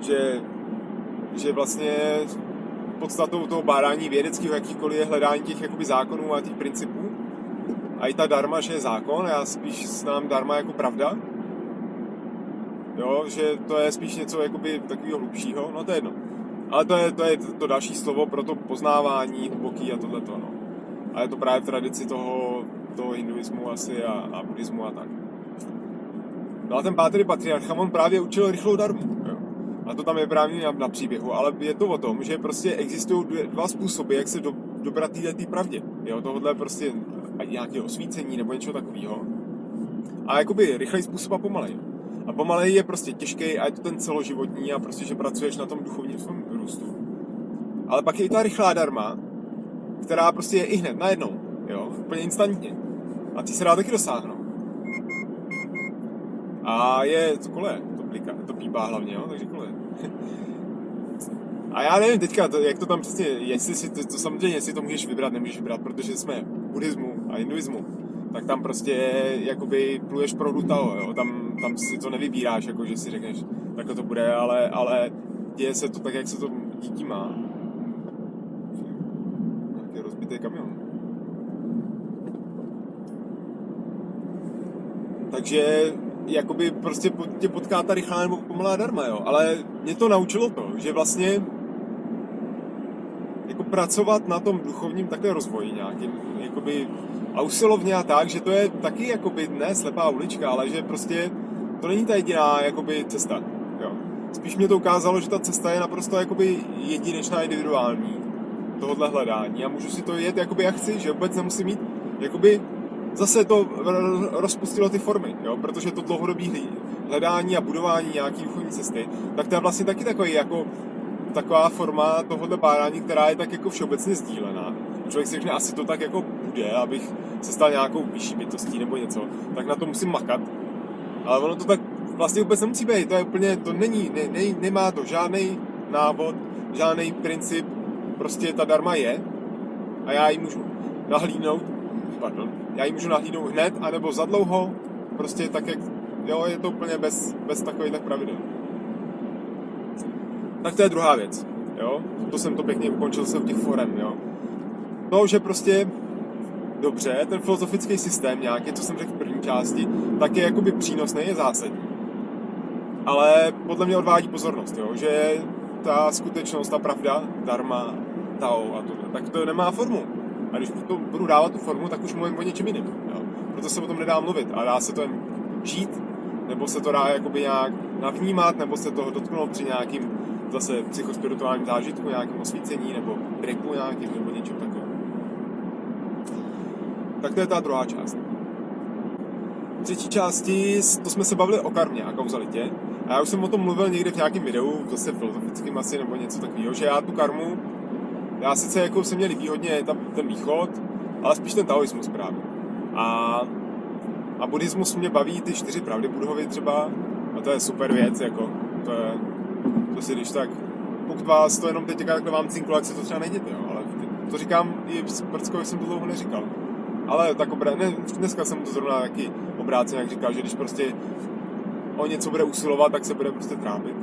Že, 0.02 0.42
že 1.36 1.52
vlastně 1.52 1.94
podstatou 3.00 3.48
toho 3.48 3.62
bádání 3.62 4.10
vědeckého 4.10 4.54
jakýkoliv 4.54 5.00
je 5.00 5.06
hledání 5.06 5.42
těch 5.42 5.62
jakoby 5.62 5.86
zákonů 5.86 6.34
a 6.34 6.42
těch 6.42 6.54
principů. 6.54 7.10
A 8.00 8.08
i 8.08 8.14
ta 8.14 8.28
darma, 8.28 8.62
že 8.62 8.74
je 8.74 8.80
zákon, 8.80 9.28
já 9.28 9.46
spíš 9.46 9.88
znám 9.88 10.28
darma 10.28 10.56
jako 10.56 10.74
pravda. 10.74 11.14
Jo, 12.98 13.24
že 13.28 13.58
to 13.68 13.78
je 13.78 13.92
spíš 13.92 14.16
něco 14.16 14.42
jakoby 14.42 14.82
takového 14.88 15.18
hlubšího, 15.18 15.72
no 15.74 15.84
to 15.84 15.92
je 15.92 15.98
jedno. 15.98 16.12
Ale 16.72 16.86
to 16.86 16.98
je, 16.98 17.12
to 17.12 17.24
je 17.24 17.38
to 17.38 17.68
další 17.68 17.96
slovo 17.96 18.26
pro 18.26 18.44
to 18.44 18.56
poznávání 18.56 19.50
hluboký 19.50 19.92
a 19.92 19.98
tohleto, 19.98 20.32
no. 20.32 20.55
A 21.16 21.22
je 21.22 21.28
to 21.28 21.38
právě 21.38 21.62
v 21.62 21.66
tradici 21.66 22.06
toho 22.06 22.64
toho 22.96 23.12
hinduismu 23.12 23.72
asi 23.72 24.04
a, 24.04 24.12
a 24.12 24.44
buddhismu 24.44 24.86
a 24.86 24.92
tak. 24.92 25.08
No 26.70 26.78
a 26.78 26.82
ten 26.82 26.96
pátý 26.96 27.24
patriarcha, 27.24 27.74
on 27.74 27.92
právě 27.92 28.22
učil 28.22 28.52
rychlou 28.52 28.76
darmu. 28.76 29.16
A 29.86 29.94
to 29.94 30.04
tam 30.04 30.18
je 30.18 30.28
právě 30.28 30.64
na, 30.64 30.72
na 30.72 30.90
příběhu, 30.90 31.34
ale 31.34 31.54
je 31.60 31.74
to 31.74 31.88
o 31.88 31.98
tom, 31.98 32.24
že 32.24 32.38
prostě 32.38 32.76
existují 32.76 33.26
dva 33.48 33.68
způsoby, 33.68 34.16
jak 34.16 34.28
se 34.28 34.40
do, 34.40 34.54
dobrat 34.82 35.12
té 35.12 35.46
pravdě. 35.50 35.82
Jo, 36.06 36.22
tohle 36.22 36.56
prostě 36.56 36.94
nějaké 37.46 37.82
osvícení 37.82 38.38
nebo 38.38 38.54
něco 38.54 38.74
takového. 38.74 39.22
A 40.28 40.40
jakoby 40.40 40.78
rychlej 40.78 41.04
způsob 41.04 41.32
a 41.32 41.38
pomalej. 41.38 41.78
A 42.28 42.34
pomalej 42.34 42.74
je 42.74 42.84
prostě 42.84 43.14
těžký 43.14 43.60
a 43.60 43.66
je 43.66 43.72
to 43.72 43.82
ten 43.82 44.00
celoživotní 44.00 44.74
a 44.74 44.80
prostě, 44.80 45.06
že 45.06 45.16
pracuješ 45.16 45.58
na 45.58 45.66
tom 45.66 45.80
duchovním 45.84 46.18
růstu. 46.52 46.86
Ale 47.88 48.04
pak 48.04 48.20
je 48.20 48.26
i 48.26 48.30
ta 48.30 48.44
rychlá 48.44 48.74
darma, 48.74 49.18
která 50.02 50.32
prostě 50.32 50.58
je 50.58 50.66
i 50.66 50.76
hned, 50.76 50.98
najednou, 50.98 51.32
jo, 51.68 51.90
úplně 51.98 52.22
instantně. 52.22 52.76
A 53.36 53.44
ty 53.44 53.54
se 53.54 53.64
dá 53.64 53.76
taky 53.76 53.92
dosáhnout. 53.92 54.46
A 56.64 57.04
je, 57.04 57.38
to 57.38 57.50
kole, 57.50 57.82
to, 57.98 58.04
plika, 58.04 58.34
to 58.48 58.54
pípá 58.54 58.86
hlavně, 58.86 59.14
jo, 59.14 59.26
takže 59.30 59.46
kole. 59.46 59.68
A 61.72 61.84
já 61.84 62.00
nevím 62.00 62.20
teďka, 62.20 62.48
to, 62.48 62.60
jak 62.60 62.80
to 62.80 62.86
tam 62.86 63.02
přesně, 63.02 63.26
jestli 63.26 63.76
si 63.76 63.90
to, 63.90 64.04
to 64.04 64.18
samozřejmě, 64.18 64.58
jestli 64.58 64.74
to 64.74 64.82
můžeš 64.82 65.08
vybrat, 65.08 65.34
nemůžeš 65.34 65.58
vybrat, 65.58 65.82
protože 65.82 66.18
jsme 66.18 66.44
buddhismu 66.46 67.14
a 67.30 67.36
hinduismu, 67.36 67.86
tak 68.34 68.46
tam 68.46 68.64
prostě 68.64 68.94
jakoby 69.44 70.02
pluješ 70.10 70.34
pro 70.34 70.62
Tao, 70.62 70.96
jo, 70.98 71.14
tam, 71.14 71.58
tam 71.62 71.78
si 71.78 71.98
to 71.98 72.10
nevybíráš, 72.10 72.66
jako 72.66 72.86
že 72.86 72.98
si 72.98 73.12
řekneš, 73.12 73.38
takhle 73.76 73.96
to 73.96 74.04
bude, 74.04 74.34
ale, 74.34 74.70
ale 74.70 75.12
děje 75.56 75.76
se 75.76 75.90
to 75.90 76.00
tak, 76.00 76.14
jak 76.14 76.28
se 76.28 76.40
to 76.40 76.50
dítí 76.80 77.04
má. 77.04 77.36
Rozbitý 80.26 80.44
kamion. 80.44 80.70
Takže 85.32 85.94
jakoby 86.28 86.72
prostě 86.72 87.12
tě 87.40 87.50
potká 87.50 87.84
ta 87.84 87.94
rychlá 87.94 88.22
nebo 88.22 88.38
pomalá 88.38 88.76
darma, 88.76 89.06
jo. 89.06 89.22
Ale 89.26 89.58
mě 89.84 89.96
to 89.96 90.10
naučilo 90.10 90.50
to, 90.50 90.72
že 90.78 90.94
vlastně 90.94 91.42
jako 93.48 93.64
pracovat 93.64 94.28
na 94.28 94.40
tom 94.40 94.60
duchovním 94.66 95.08
takhle 95.08 95.34
rozvoji 95.34 95.72
nějakým, 95.72 96.12
jakoby 96.40 96.88
a 97.34 97.42
usilovně 97.42 97.96
a 97.96 98.04
tak, 98.04 98.30
že 98.30 98.42
to 98.42 98.52
je 98.52 98.70
taky 98.70 99.08
jakoby 99.08 99.48
ne 99.48 99.76
slepá 99.76 100.10
ulička, 100.10 100.50
ale 100.50 100.70
že 100.70 100.84
prostě 100.84 101.32
to 101.82 101.88
není 101.88 102.06
ta 102.06 102.16
jediná 102.16 102.62
jakoby 102.62 103.06
cesta, 103.08 103.44
jo. 103.80 103.92
Spíš 104.32 104.56
mě 104.56 104.68
to 104.68 104.78
ukázalo, 104.78 105.22
že 105.22 105.30
ta 105.30 105.40
cesta 105.40 105.72
je 105.72 105.80
naprosto 105.80 106.16
jakoby 106.18 106.60
jedinečná, 106.78 107.42
individuální 107.42 108.25
tohohle 108.80 109.10
hledání 109.10 109.66
a 109.66 109.68
můžu 109.68 109.90
si 109.90 110.02
to 110.02 110.14
jet 110.14 110.38
jakoby 110.38 110.64
jak 110.64 110.76
chci, 110.76 111.00
že 111.00 111.12
vůbec 111.12 111.36
nemusím 111.36 111.66
mít 111.66 111.80
jakoby 112.20 112.62
zase 113.14 113.46
to 113.46 113.68
rozpustilo 114.32 114.90
ty 114.90 115.00
formy, 115.00 115.36
jo? 115.44 115.58
protože 115.58 115.92
to 115.92 116.02
dlouhodobé 116.02 116.44
hledání 117.10 117.58
a 117.58 117.62
budování 117.62 118.10
nějaký 118.14 118.44
duchovní 118.44 118.70
cesty, 118.70 119.10
tak 119.36 119.48
to 119.48 119.56
je 119.56 119.62
vlastně 119.62 119.86
taky 119.86 120.04
takový 120.04 120.34
jako 120.34 120.66
taková 121.34 121.70
forma 121.70 122.24
tohohle 122.28 122.58
bádání, 122.58 123.02
která 123.02 123.30
je 123.30 123.36
tak 123.36 123.52
jako 123.52 123.70
všeobecně 123.70 124.16
sdílená. 124.16 124.74
Člověk 125.10 125.28
si 125.28 125.36
řekne, 125.36 125.52
asi 125.52 125.76
to 125.76 125.86
tak 125.86 126.02
jako 126.02 126.24
bude, 126.46 126.72
abych 126.72 127.12
se 127.42 127.52
stal 127.52 127.72
nějakou 127.72 128.04
vyšší 128.14 128.36
bytostí 128.36 128.80
nebo 128.80 128.98
něco, 128.98 129.22
tak 129.56 129.68
na 129.68 129.76
to 129.76 129.86
musím 129.86 130.12
makat. 130.12 130.42
Ale 131.26 131.40
ono 131.40 131.56
to 131.56 131.64
tak 131.64 131.80
vlastně 132.16 132.42
vůbec 132.42 132.62
nemusí 132.62 132.86
být, 132.86 133.10
to 133.10 133.16
je 133.16 133.24
úplně, 133.24 133.58
to 133.58 133.74
není, 133.74 134.12
ne, 134.16 134.22
ne, 134.32 134.56
nemá 134.60 134.92
to 134.92 135.06
žádný 135.06 135.60
návod, 135.92 136.36
žádný 136.74 137.12
princip, 137.12 137.66
prostě 138.18 138.54
ta 138.54 138.66
darma 138.66 138.96
je 138.96 139.20
a 140.06 140.12
já 140.12 140.30
ji 140.30 140.38
můžu 140.38 140.66
nahlídnout, 141.10 141.62
pardon, 142.20 142.50
já 142.76 142.86
ji 142.86 142.92
můžu 142.92 143.10
nahlídnout 143.10 143.52
hned, 143.52 143.74
anebo 143.82 144.12
za 144.12 144.26
dlouho, 144.26 144.72
prostě 145.18 145.50
tak, 145.50 145.68
jak, 145.68 145.80
jo, 146.26 146.46
je 146.48 146.58
to 146.58 146.70
úplně 146.70 146.98
bez, 146.98 147.36
bez 147.48 147.62
takových 147.62 148.00
pravidel. 148.00 148.36
Tak 150.64 150.76
to 150.76 150.82
je 150.82 150.90
druhá 150.90 151.16
věc, 151.16 151.48
jo, 151.82 152.02
to 152.32 152.38
jsem 152.38 152.56
to 152.56 152.64
pěkně 152.64 152.90
ukončil 152.90 153.26
se 153.26 153.38
u 153.38 153.44
těch 153.44 153.58
forem, 153.58 153.94
jo. 153.98 154.14
To, 155.10 155.28
že 155.28 155.40
prostě 155.40 155.88
dobře, 156.82 157.26
ten 157.30 157.40
filozofický 157.40 157.98
systém 157.98 158.42
nějaký, 158.42 158.74
co 158.74 158.84
jsem 158.84 158.98
řekl 158.98 159.12
v 159.12 159.18
první 159.18 159.42
části, 159.42 159.88
tak 160.20 160.38
je 160.38 160.44
jakoby 160.44 160.72
přínosný, 160.72 161.22
je 161.28 161.36
zásadní. 161.36 161.80
Ale 163.06 163.54
podle 163.68 163.86
mě 163.86 163.98
odvádí 163.98 164.28
pozornost, 164.28 164.78
jo, 164.78 164.90
že 164.94 165.38
ta 165.84 166.12
skutečnost, 166.12 166.70
ta 166.70 166.80
pravda, 166.80 167.24
darma, 167.46 167.94
tao 168.40 168.76
a 168.78 168.82
to, 168.82 168.94
tak 169.14 169.30
to 169.30 169.46
nemá 169.46 169.72
formu 169.72 170.04
a 170.56 170.58
když 170.58 170.72
to 170.88 170.98
budu 170.98 171.26
dávat 171.26 171.52
tu 171.52 171.58
formu, 171.58 171.90
tak 171.90 172.04
už 172.04 172.14
mluvím 172.14 172.38
o 172.38 172.42
něčem 172.42 172.68
jiném. 172.68 172.86
Proto 173.52 173.70
se 173.70 173.82
o 173.82 173.88
tom 173.88 174.00
nedá 174.00 174.20
mluvit. 174.20 174.48
A 174.54 174.64
dá 174.64 174.80
se 174.80 174.94
to 174.94 175.02
jen 175.02 175.12
žít, 175.64 176.02
nebo 176.48 176.68
se 176.68 176.82
to 176.82 176.92
dá 176.92 177.08
jakoby 177.08 177.42
nějak 177.42 177.74
navnímat, 178.02 178.58
nebo 178.58 178.78
se 178.78 178.92
toho 178.92 179.12
dotknout 179.12 179.50
při 179.50 179.64
nějakým 179.64 180.12
zase 180.52 180.84
psychospirituálním 180.90 181.66
zážitku, 181.66 182.10
nějakém 182.10 182.42
osvícení, 182.42 182.94
nebo 182.94 183.18
tripu 183.42 183.74
nějakým, 183.74 184.10
nebo 184.20 184.32
něčem 184.32 184.56
takovým. 184.56 184.86
Tak 187.22 187.34
to 187.34 187.40
je 187.40 187.48
ta 187.48 187.60
druhá 187.60 187.86
část. 187.86 188.18
V 189.80 189.84
třetí 189.84 190.10
části, 190.10 190.82
to 191.04 191.10
jsme 191.10 191.24
se 191.24 191.36
bavili 191.36 191.60
o 191.60 191.70
karmě 191.70 192.04
a 192.04 192.12
kauzalitě. 192.12 192.72
A 193.08 193.14
já 193.14 193.22
už 193.22 193.30
jsem 193.30 193.44
o 193.44 193.48
tom 193.48 193.62
mluvil 193.62 193.90
někde 193.90 194.12
v 194.12 194.16
nějakém 194.16 194.44
videu, 194.44 194.86
zase 194.90 195.12
filozofickým 195.12 195.78
asi, 195.78 195.98
nebo 195.98 196.16
něco 196.16 196.40
takového, 196.42 196.74
že 196.74 196.86
já 196.86 197.02
tu 197.02 197.12
karmu 197.12 197.58
já 198.46 198.56
sice 198.56 198.80
jako 198.80 199.04
se 199.04 199.16
mě 199.16 199.26
líbí 199.26 199.48
hodně 199.48 199.84
tam 199.86 199.98
ten 200.16 200.28
východ, 200.28 200.70
ale 201.24 201.36
spíš 201.36 201.54
ten 201.54 201.66
taoismus 201.66 202.08
právě. 202.08 202.38
A, 202.96 203.42
a 204.40 204.48
buddhismus 204.48 204.96
mě 204.96 205.10
baví 205.10 205.42
ty 205.42 205.54
čtyři 205.54 205.82
pravdy 205.82 206.08
Budhovi 206.08 206.48
třeba, 206.48 206.90
a 207.38 207.42
to 207.42 207.52
je 207.52 207.60
super 207.60 207.94
věc, 207.94 208.22
jako, 208.22 208.50
to 208.86 208.92
je, 208.92 209.12
to 209.96 210.02
si 210.02 210.16
když 210.16 210.32
tak, 210.32 210.50
pokud 211.08 211.26
vás 211.26 211.58
to 211.58 211.68
jenom 211.68 211.86
teď 211.86 212.06
takhle 212.06 212.32
vám 212.32 212.48
cinklo, 212.48 212.76
jak 212.76 212.86
se 212.86 212.94
to 212.94 213.02
třeba 213.02 213.20
nejděte, 213.20 213.52
jo, 213.52 213.58
ale 213.70 213.82
to 214.32 214.38
říkám 214.38 214.74
i 214.88 215.04
Prckovi 215.32 215.66
jsem 215.66 215.80
to 215.80 215.86
dlouho 215.86 216.06
neříkal. 216.06 216.44
Ale 217.08 217.36
tak 217.36 217.52
obrá... 217.52 217.76
ne, 217.76 217.94
dneska 218.18 218.46
jsem 218.46 218.58
to 218.58 218.72
zrovna 218.72 219.00
taky 219.02 219.32
obráceně, 219.58 220.02
jak 220.02 220.10
říkal, 220.10 220.34
že 220.34 220.40
když 220.40 220.54
prostě 220.54 220.86
o 221.98 222.08
něco 222.08 222.30
bude 222.30 222.44
usilovat, 222.44 222.92
tak 222.92 223.06
se 223.06 223.14
bude 223.14 223.32
prostě 223.32 223.56
trápit. 223.56 223.96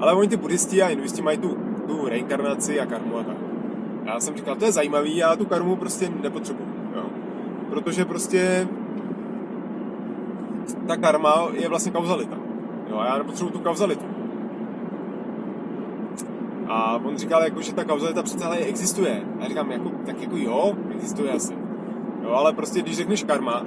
Ale 0.00 0.12
oni 0.12 0.28
ty 0.28 0.36
buddhisti 0.36 0.82
a 0.82 0.86
hinduisti 0.86 1.22
mají 1.22 1.38
tu 1.38 1.69
tu 1.90 2.08
reinkarnaci 2.08 2.80
a 2.80 2.86
karmu 2.86 3.18
a 3.18 3.22
tak. 3.22 3.36
Já 4.04 4.20
jsem 4.20 4.36
říkal, 4.36 4.56
to 4.56 4.64
je 4.64 4.72
zajímavý, 4.72 5.16
já 5.16 5.36
tu 5.36 5.44
karmu 5.44 5.76
prostě 5.76 6.10
nepotřebuji. 6.22 6.66
Jo. 6.96 7.02
Protože 7.70 8.04
prostě 8.04 8.68
ta 10.86 10.96
karma 10.96 11.48
je 11.52 11.68
vlastně 11.68 11.92
kauzalita. 11.92 12.36
Jo, 12.90 12.98
a 12.98 13.06
já 13.06 13.18
nepotřebuji 13.18 13.50
tu 13.50 13.58
kauzalitu. 13.58 14.04
A 16.68 17.00
on 17.04 17.18
říkal, 17.18 17.42
jako, 17.42 17.62
že 17.62 17.74
ta 17.74 17.84
kauzalita 17.84 18.22
přece 18.22 18.44
ale 18.44 18.56
existuje. 18.56 19.22
A 19.38 19.42
já 19.42 19.48
říkám, 19.48 19.70
jako, 19.72 19.90
tak 20.06 20.22
jako 20.22 20.36
jo, 20.36 20.72
existuje 20.94 21.32
asi. 21.32 21.52
Jo, 22.22 22.30
ale 22.30 22.52
prostě 22.52 22.82
když 22.82 22.96
řekneš 22.96 23.24
karma 23.24 23.62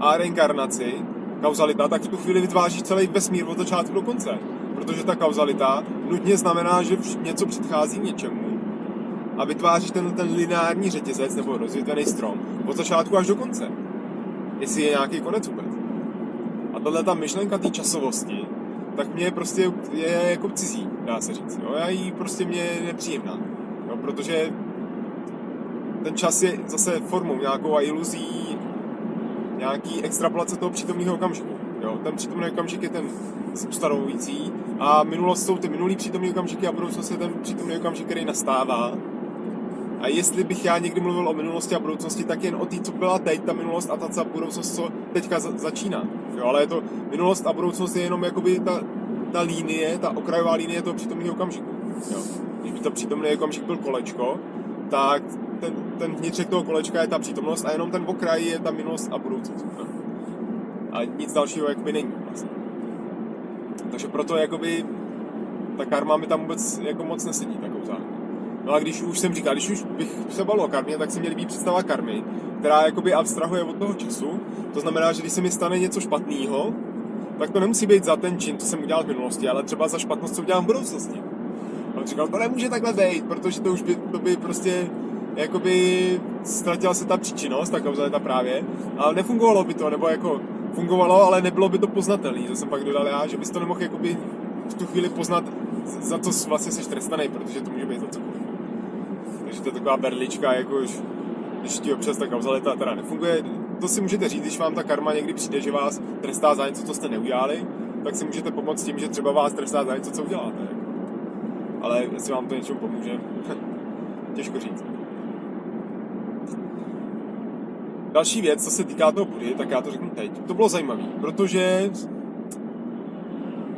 a 0.00 0.16
reinkarnaci, 0.16 0.94
kauzalita, 1.42 1.88
tak 1.88 2.02
v 2.02 2.08
tu 2.08 2.16
chvíli 2.16 2.40
vytváříš 2.40 2.82
celý 2.82 3.06
vesmír 3.06 3.44
od 3.48 3.58
začátku 3.58 3.94
do 3.94 4.02
konce 4.02 4.38
protože 4.76 5.04
ta 5.04 5.14
kauzalita 5.14 5.82
nutně 6.10 6.36
znamená, 6.36 6.82
že 6.82 6.96
něco 7.22 7.46
předchází 7.46 8.00
něčemu 8.00 8.60
a 9.38 9.44
vytváří 9.44 9.90
ten, 9.90 10.12
ten 10.12 10.34
lineární 10.34 10.90
řetězec 10.90 11.34
nebo 11.34 11.58
rozvětvený 11.58 12.04
strom 12.04 12.34
od 12.66 12.76
začátku 12.76 13.16
až 13.16 13.26
do 13.26 13.36
konce. 13.36 13.68
Jestli 14.60 14.82
je 14.82 14.90
nějaký 14.90 15.20
konec 15.20 15.48
vůbec. 15.48 15.66
A 16.74 16.80
tahle 16.80 17.02
ta 17.02 17.14
myšlenka 17.14 17.58
té 17.58 17.70
časovosti, 17.70 18.46
tak 18.96 19.14
mě 19.14 19.30
prostě 19.30 19.72
je 19.92 20.22
jako 20.30 20.48
cizí, 20.48 20.88
dá 21.04 21.20
se 21.20 21.34
říct. 21.34 21.58
Jo? 21.62 21.74
Já 21.78 21.88
jí 21.88 22.12
prostě 22.12 22.44
mě 22.44 22.58
je 22.58 22.86
nepříjemná. 22.86 23.38
Jo? 23.88 23.96
Protože 23.96 24.52
ten 26.04 26.16
čas 26.16 26.42
je 26.42 26.58
zase 26.66 27.00
formou 27.00 27.38
nějakou 27.38 27.76
a 27.76 27.80
iluzí 27.80 28.58
nějaký 29.58 30.02
extrapolace 30.02 30.56
toho 30.56 30.70
přítomného 30.70 31.14
okamžiku. 31.14 31.55
Jo? 31.86 31.98
Ten 32.02 32.16
přítomný 32.16 32.50
okamžik 32.50 32.82
je 32.82 32.88
ten 32.88 33.04
ustanovující 33.68 34.52
a 34.78 35.02
minulost 35.02 35.46
jsou 35.46 35.56
ty 35.56 35.68
minulý 35.68 35.96
přítomný 35.96 36.30
okamžiky 36.30 36.66
a 36.66 36.72
budoucnost 36.72 37.10
je 37.10 37.16
ten 37.16 37.32
přítomný 37.42 37.76
okamžik, 37.76 38.06
který 38.06 38.24
nastává. 38.24 38.92
A 40.00 40.08
jestli 40.08 40.44
bych 40.44 40.64
já 40.64 40.78
někdy 40.78 41.00
mluvil 41.00 41.28
o 41.28 41.34
minulosti 41.34 41.74
a 41.74 41.78
budoucnosti, 41.78 42.24
tak 42.24 42.44
jen 42.44 42.56
o 42.56 42.66
té, 42.66 42.80
co 42.80 42.92
byla 42.92 43.18
teď, 43.18 43.42
ta 43.42 43.52
minulost 43.52 43.90
a 43.90 43.96
ta 43.96 44.24
budoucnost, 44.24 44.76
co 44.76 44.88
teďka 45.12 45.40
za, 45.40 45.50
začíná. 45.56 46.04
Jo, 46.36 46.44
ale 46.44 46.62
je 46.62 46.66
to 46.66 46.82
minulost 47.10 47.46
a 47.46 47.52
budoucnost 47.52 47.96
je 47.96 48.02
jenom 48.02 48.24
jakoby 48.24 48.60
ta, 48.60 48.80
ta 49.32 49.40
línie, 49.40 49.98
ta 49.98 50.16
okrajová 50.16 50.54
línie 50.54 50.82
toho 50.82 50.94
přítomného 50.94 51.34
okamžiku. 51.34 51.70
Jo. 52.10 52.18
Když 52.60 52.72
by 52.72 52.78
to 52.78 52.90
přítomný 52.90 53.34
okamžik 53.34 53.62
byl 53.64 53.76
kolečko, 53.76 54.38
tak 54.90 55.22
ten, 55.60 55.74
ten 55.98 56.14
vnitřek 56.14 56.48
toho 56.48 56.62
kolečka 56.62 57.00
je 57.00 57.06
ta 57.08 57.18
přítomnost 57.18 57.64
a 57.64 57.72
jenom 57.72 57.90
ten 57.90 58.02
okraj 58.06 58.44
je 58.44 58.58
ta 58.58 58.70
minulost 58.70 59.08
a 59.12 59.18
budoucnost. 59.18 59.66
Jo. 59.78 59.86
A 60.92 61.04
nic 61.04 61.32
dalšího 61.32 61.68
jakoby 61.68 61.92
není 61.92 62.12
vlastně. 62.28 62.50
Takže 63.90 64.08
proto 64.08 64.36
jakoby 64.36 64.84
ta 65.76 65.84
karma 65.84 66.16
mi 66.16 66.26
tam 66.26 66.40
vůbec 66.40 66.78
jako 66.78 67.04
moc 67.04 67.24
nesedí, 67.24 67.56
takovou 67.56 67.84
zároveň. 67.84 68.16
No 68.64 68.72
a 68.72 68.78
když 68.78 69.02
už 69.02 69.18
jsem 69.18 69.34
říkal, 69.34 69.54
když 69.54 69.70
už 69.70 69.82
bych 69.82 70.16
se 70.30 70.44
bavil 70.44 70.62
o 70.62 70.68
karmě, 70.68 70.98
tak 70.98 71.10
si 71.10 71.20
mě 71.20 71.28
líbí 71.28 71.46
představa 71.46 71.82
karmy, 71.82 72.24
která 72.58 72.82
jakoby 72.82 73.14
abstrahuje 73.14 73.62
od 73.62 73.76
toho 73.76 73.94
času. 73.94 74.40
To 74.74 74.80
znamená, 74.80 75.12
že 75.12 75.22
když 75.22 75.32
se 75.32 75.40
mi 75.40 75.50
stane 75.50 75.78
něco 75.78 76.00
špatného, 76.00 76.74
tak 77.38 77.50
to 77.50 77.60
nemusí 77.60 77.86
být 77.86 78.04
za 78.04 78.16
ten 78.16 78.38
čin, 78.38 78.58
co 78.58 78.66
jsem 78.66 78.82
udělal 78.82 79.04
v 79.04 79.06
minulosti, 79.06 79.48
ale 79.48 79.62
třeba 79.62 79.88
za 79.88 79.98
špatnost, 79.98 80.34
co 80.34 80.42
udělám 80.42 80.64
v 80.64 80.66
budoucnosti. 80.66 81.22
A 81.94 82.00
on 82.00 82.06
říkal, 82.06 82.28
to 82.28 82.38
nemůže 82.38 82.68
takhle 82.68 82.92
být, 82.92 83.24
protože 83.24 83.60
to 83.60 83.72
už 83.72 83.82
by, 83.82 83.96
to 83.96 84.18
by 84.18 84.36
prostě 84.36 84.88
jakoby 85.36 86.20
ztratila 86.44 86.94
se 86.94 87.04
ta 87.04 87.16
příčinnost, 87.16 87.70
ta 87.70 87.80
kauzalita 87.80 88.18
právě, 88.18 88.64
ale 88.98 89.14
nefungovalo 89.14 89.64
by 89.64 89.74
to, 89.74 89.90
nebo 89.90 90.08
jako 90.08 90.40
fungovalo, 90.76 91.22
ale 91.22 91.42
nebylo 91.42 91.68
by 91.68 91.78
to 91.78 91.86
poznatelné. 91.86 92.48
To 92.48 92.56
jsem 92.56 92.68
pak 92.68 92.84
dodal 92.84 93.06
já, 93.06 93.26
že 93.26 93.36
bys 93.36 93.50
to 93.50 93.60
nemohl 93.60 93.82
jakoby 93.82 94.16
v 94.68 94.74
tu 94.74 94.86
chvíli 94.86 95.08
poznat, 95.08 95.44
za 95.84 96.18
co 96.18 96.48
vlastně 96.48 96.72
jsi 96.72 96.90
trestaný, 96.90 97.28
protože 97.28 97.60
to 97.60 97.70
může 97.70 97.86
být 97.86 98.00
za 98.00 98.06
cokoliv. 98.06 98.42
Takže 99.44 99.60
to 99.60 99.68
je 99.68 99.72
taková 99.72 99.96
berlička, 99.96 100.52
jakož 100.52 101.00
když 101.60 101.78
ti 101.78 101.94
občas 101.94 102.16
ta 102.16 102.26
kauzalita 102.26 102.76
teda 102.76 102.94
nefunguje, 102.94 103.44
to 103.80 103.88
si 103.88 104.00
můžete 104.00 104.28
říct, 104.28 104.42
když 104.42 104.58
vám 104.58 104.74
ta 104.74 104.82
karma 104.82 105.14
někdy 105.14 105.34
přijde, 105.34 105.60
že 105.60 105.72
vás 105.72 106.00
trestá 106.20 106.54
za 106.54 106.68
něco, 106.68 106.82
co 106.82 106.94
jste 106.94 107.08
neudělali, 107.08 107.66
tak 108.04 108.16
si 108.16 108.24
můžete 108.24 108.50
pomoct 108.50 108.84
tím, 108.84 108.98
že 108.98 109.08
třeba 109.08 109.32
vás 109.32 109.52
trestá 109.52 109.84
za 109.84 109.96
něco, 109.96 110.10
co 110.10 110.22
uděláte. 110.22 110.68
Ale 111.82 112.04
jestli 112.12 112.32
vám 112.32 112.46
to 112.46 112.54
něčemu 112.54 112.78
pomůže, 112.78 113.20
těžko 114.34 114.60
říct. 114.60 114.84
Další 118.16 118.40
věc, 118.40 118.64
co 118.64 118.70
se 118.70 118.84
týká 118.84 119.12
toho 119.12 119.24
Budy, 119.24 119.54
tak 119.54 119.70
já 119.70 119.80
to 119.80 119.90
řeknu 119.90 120.10
teď. 120.10 120.30
To 120.46 120.54
bylo 120.54 120.68
zajímavé, 120.68 121.02
protože 121.20 121.90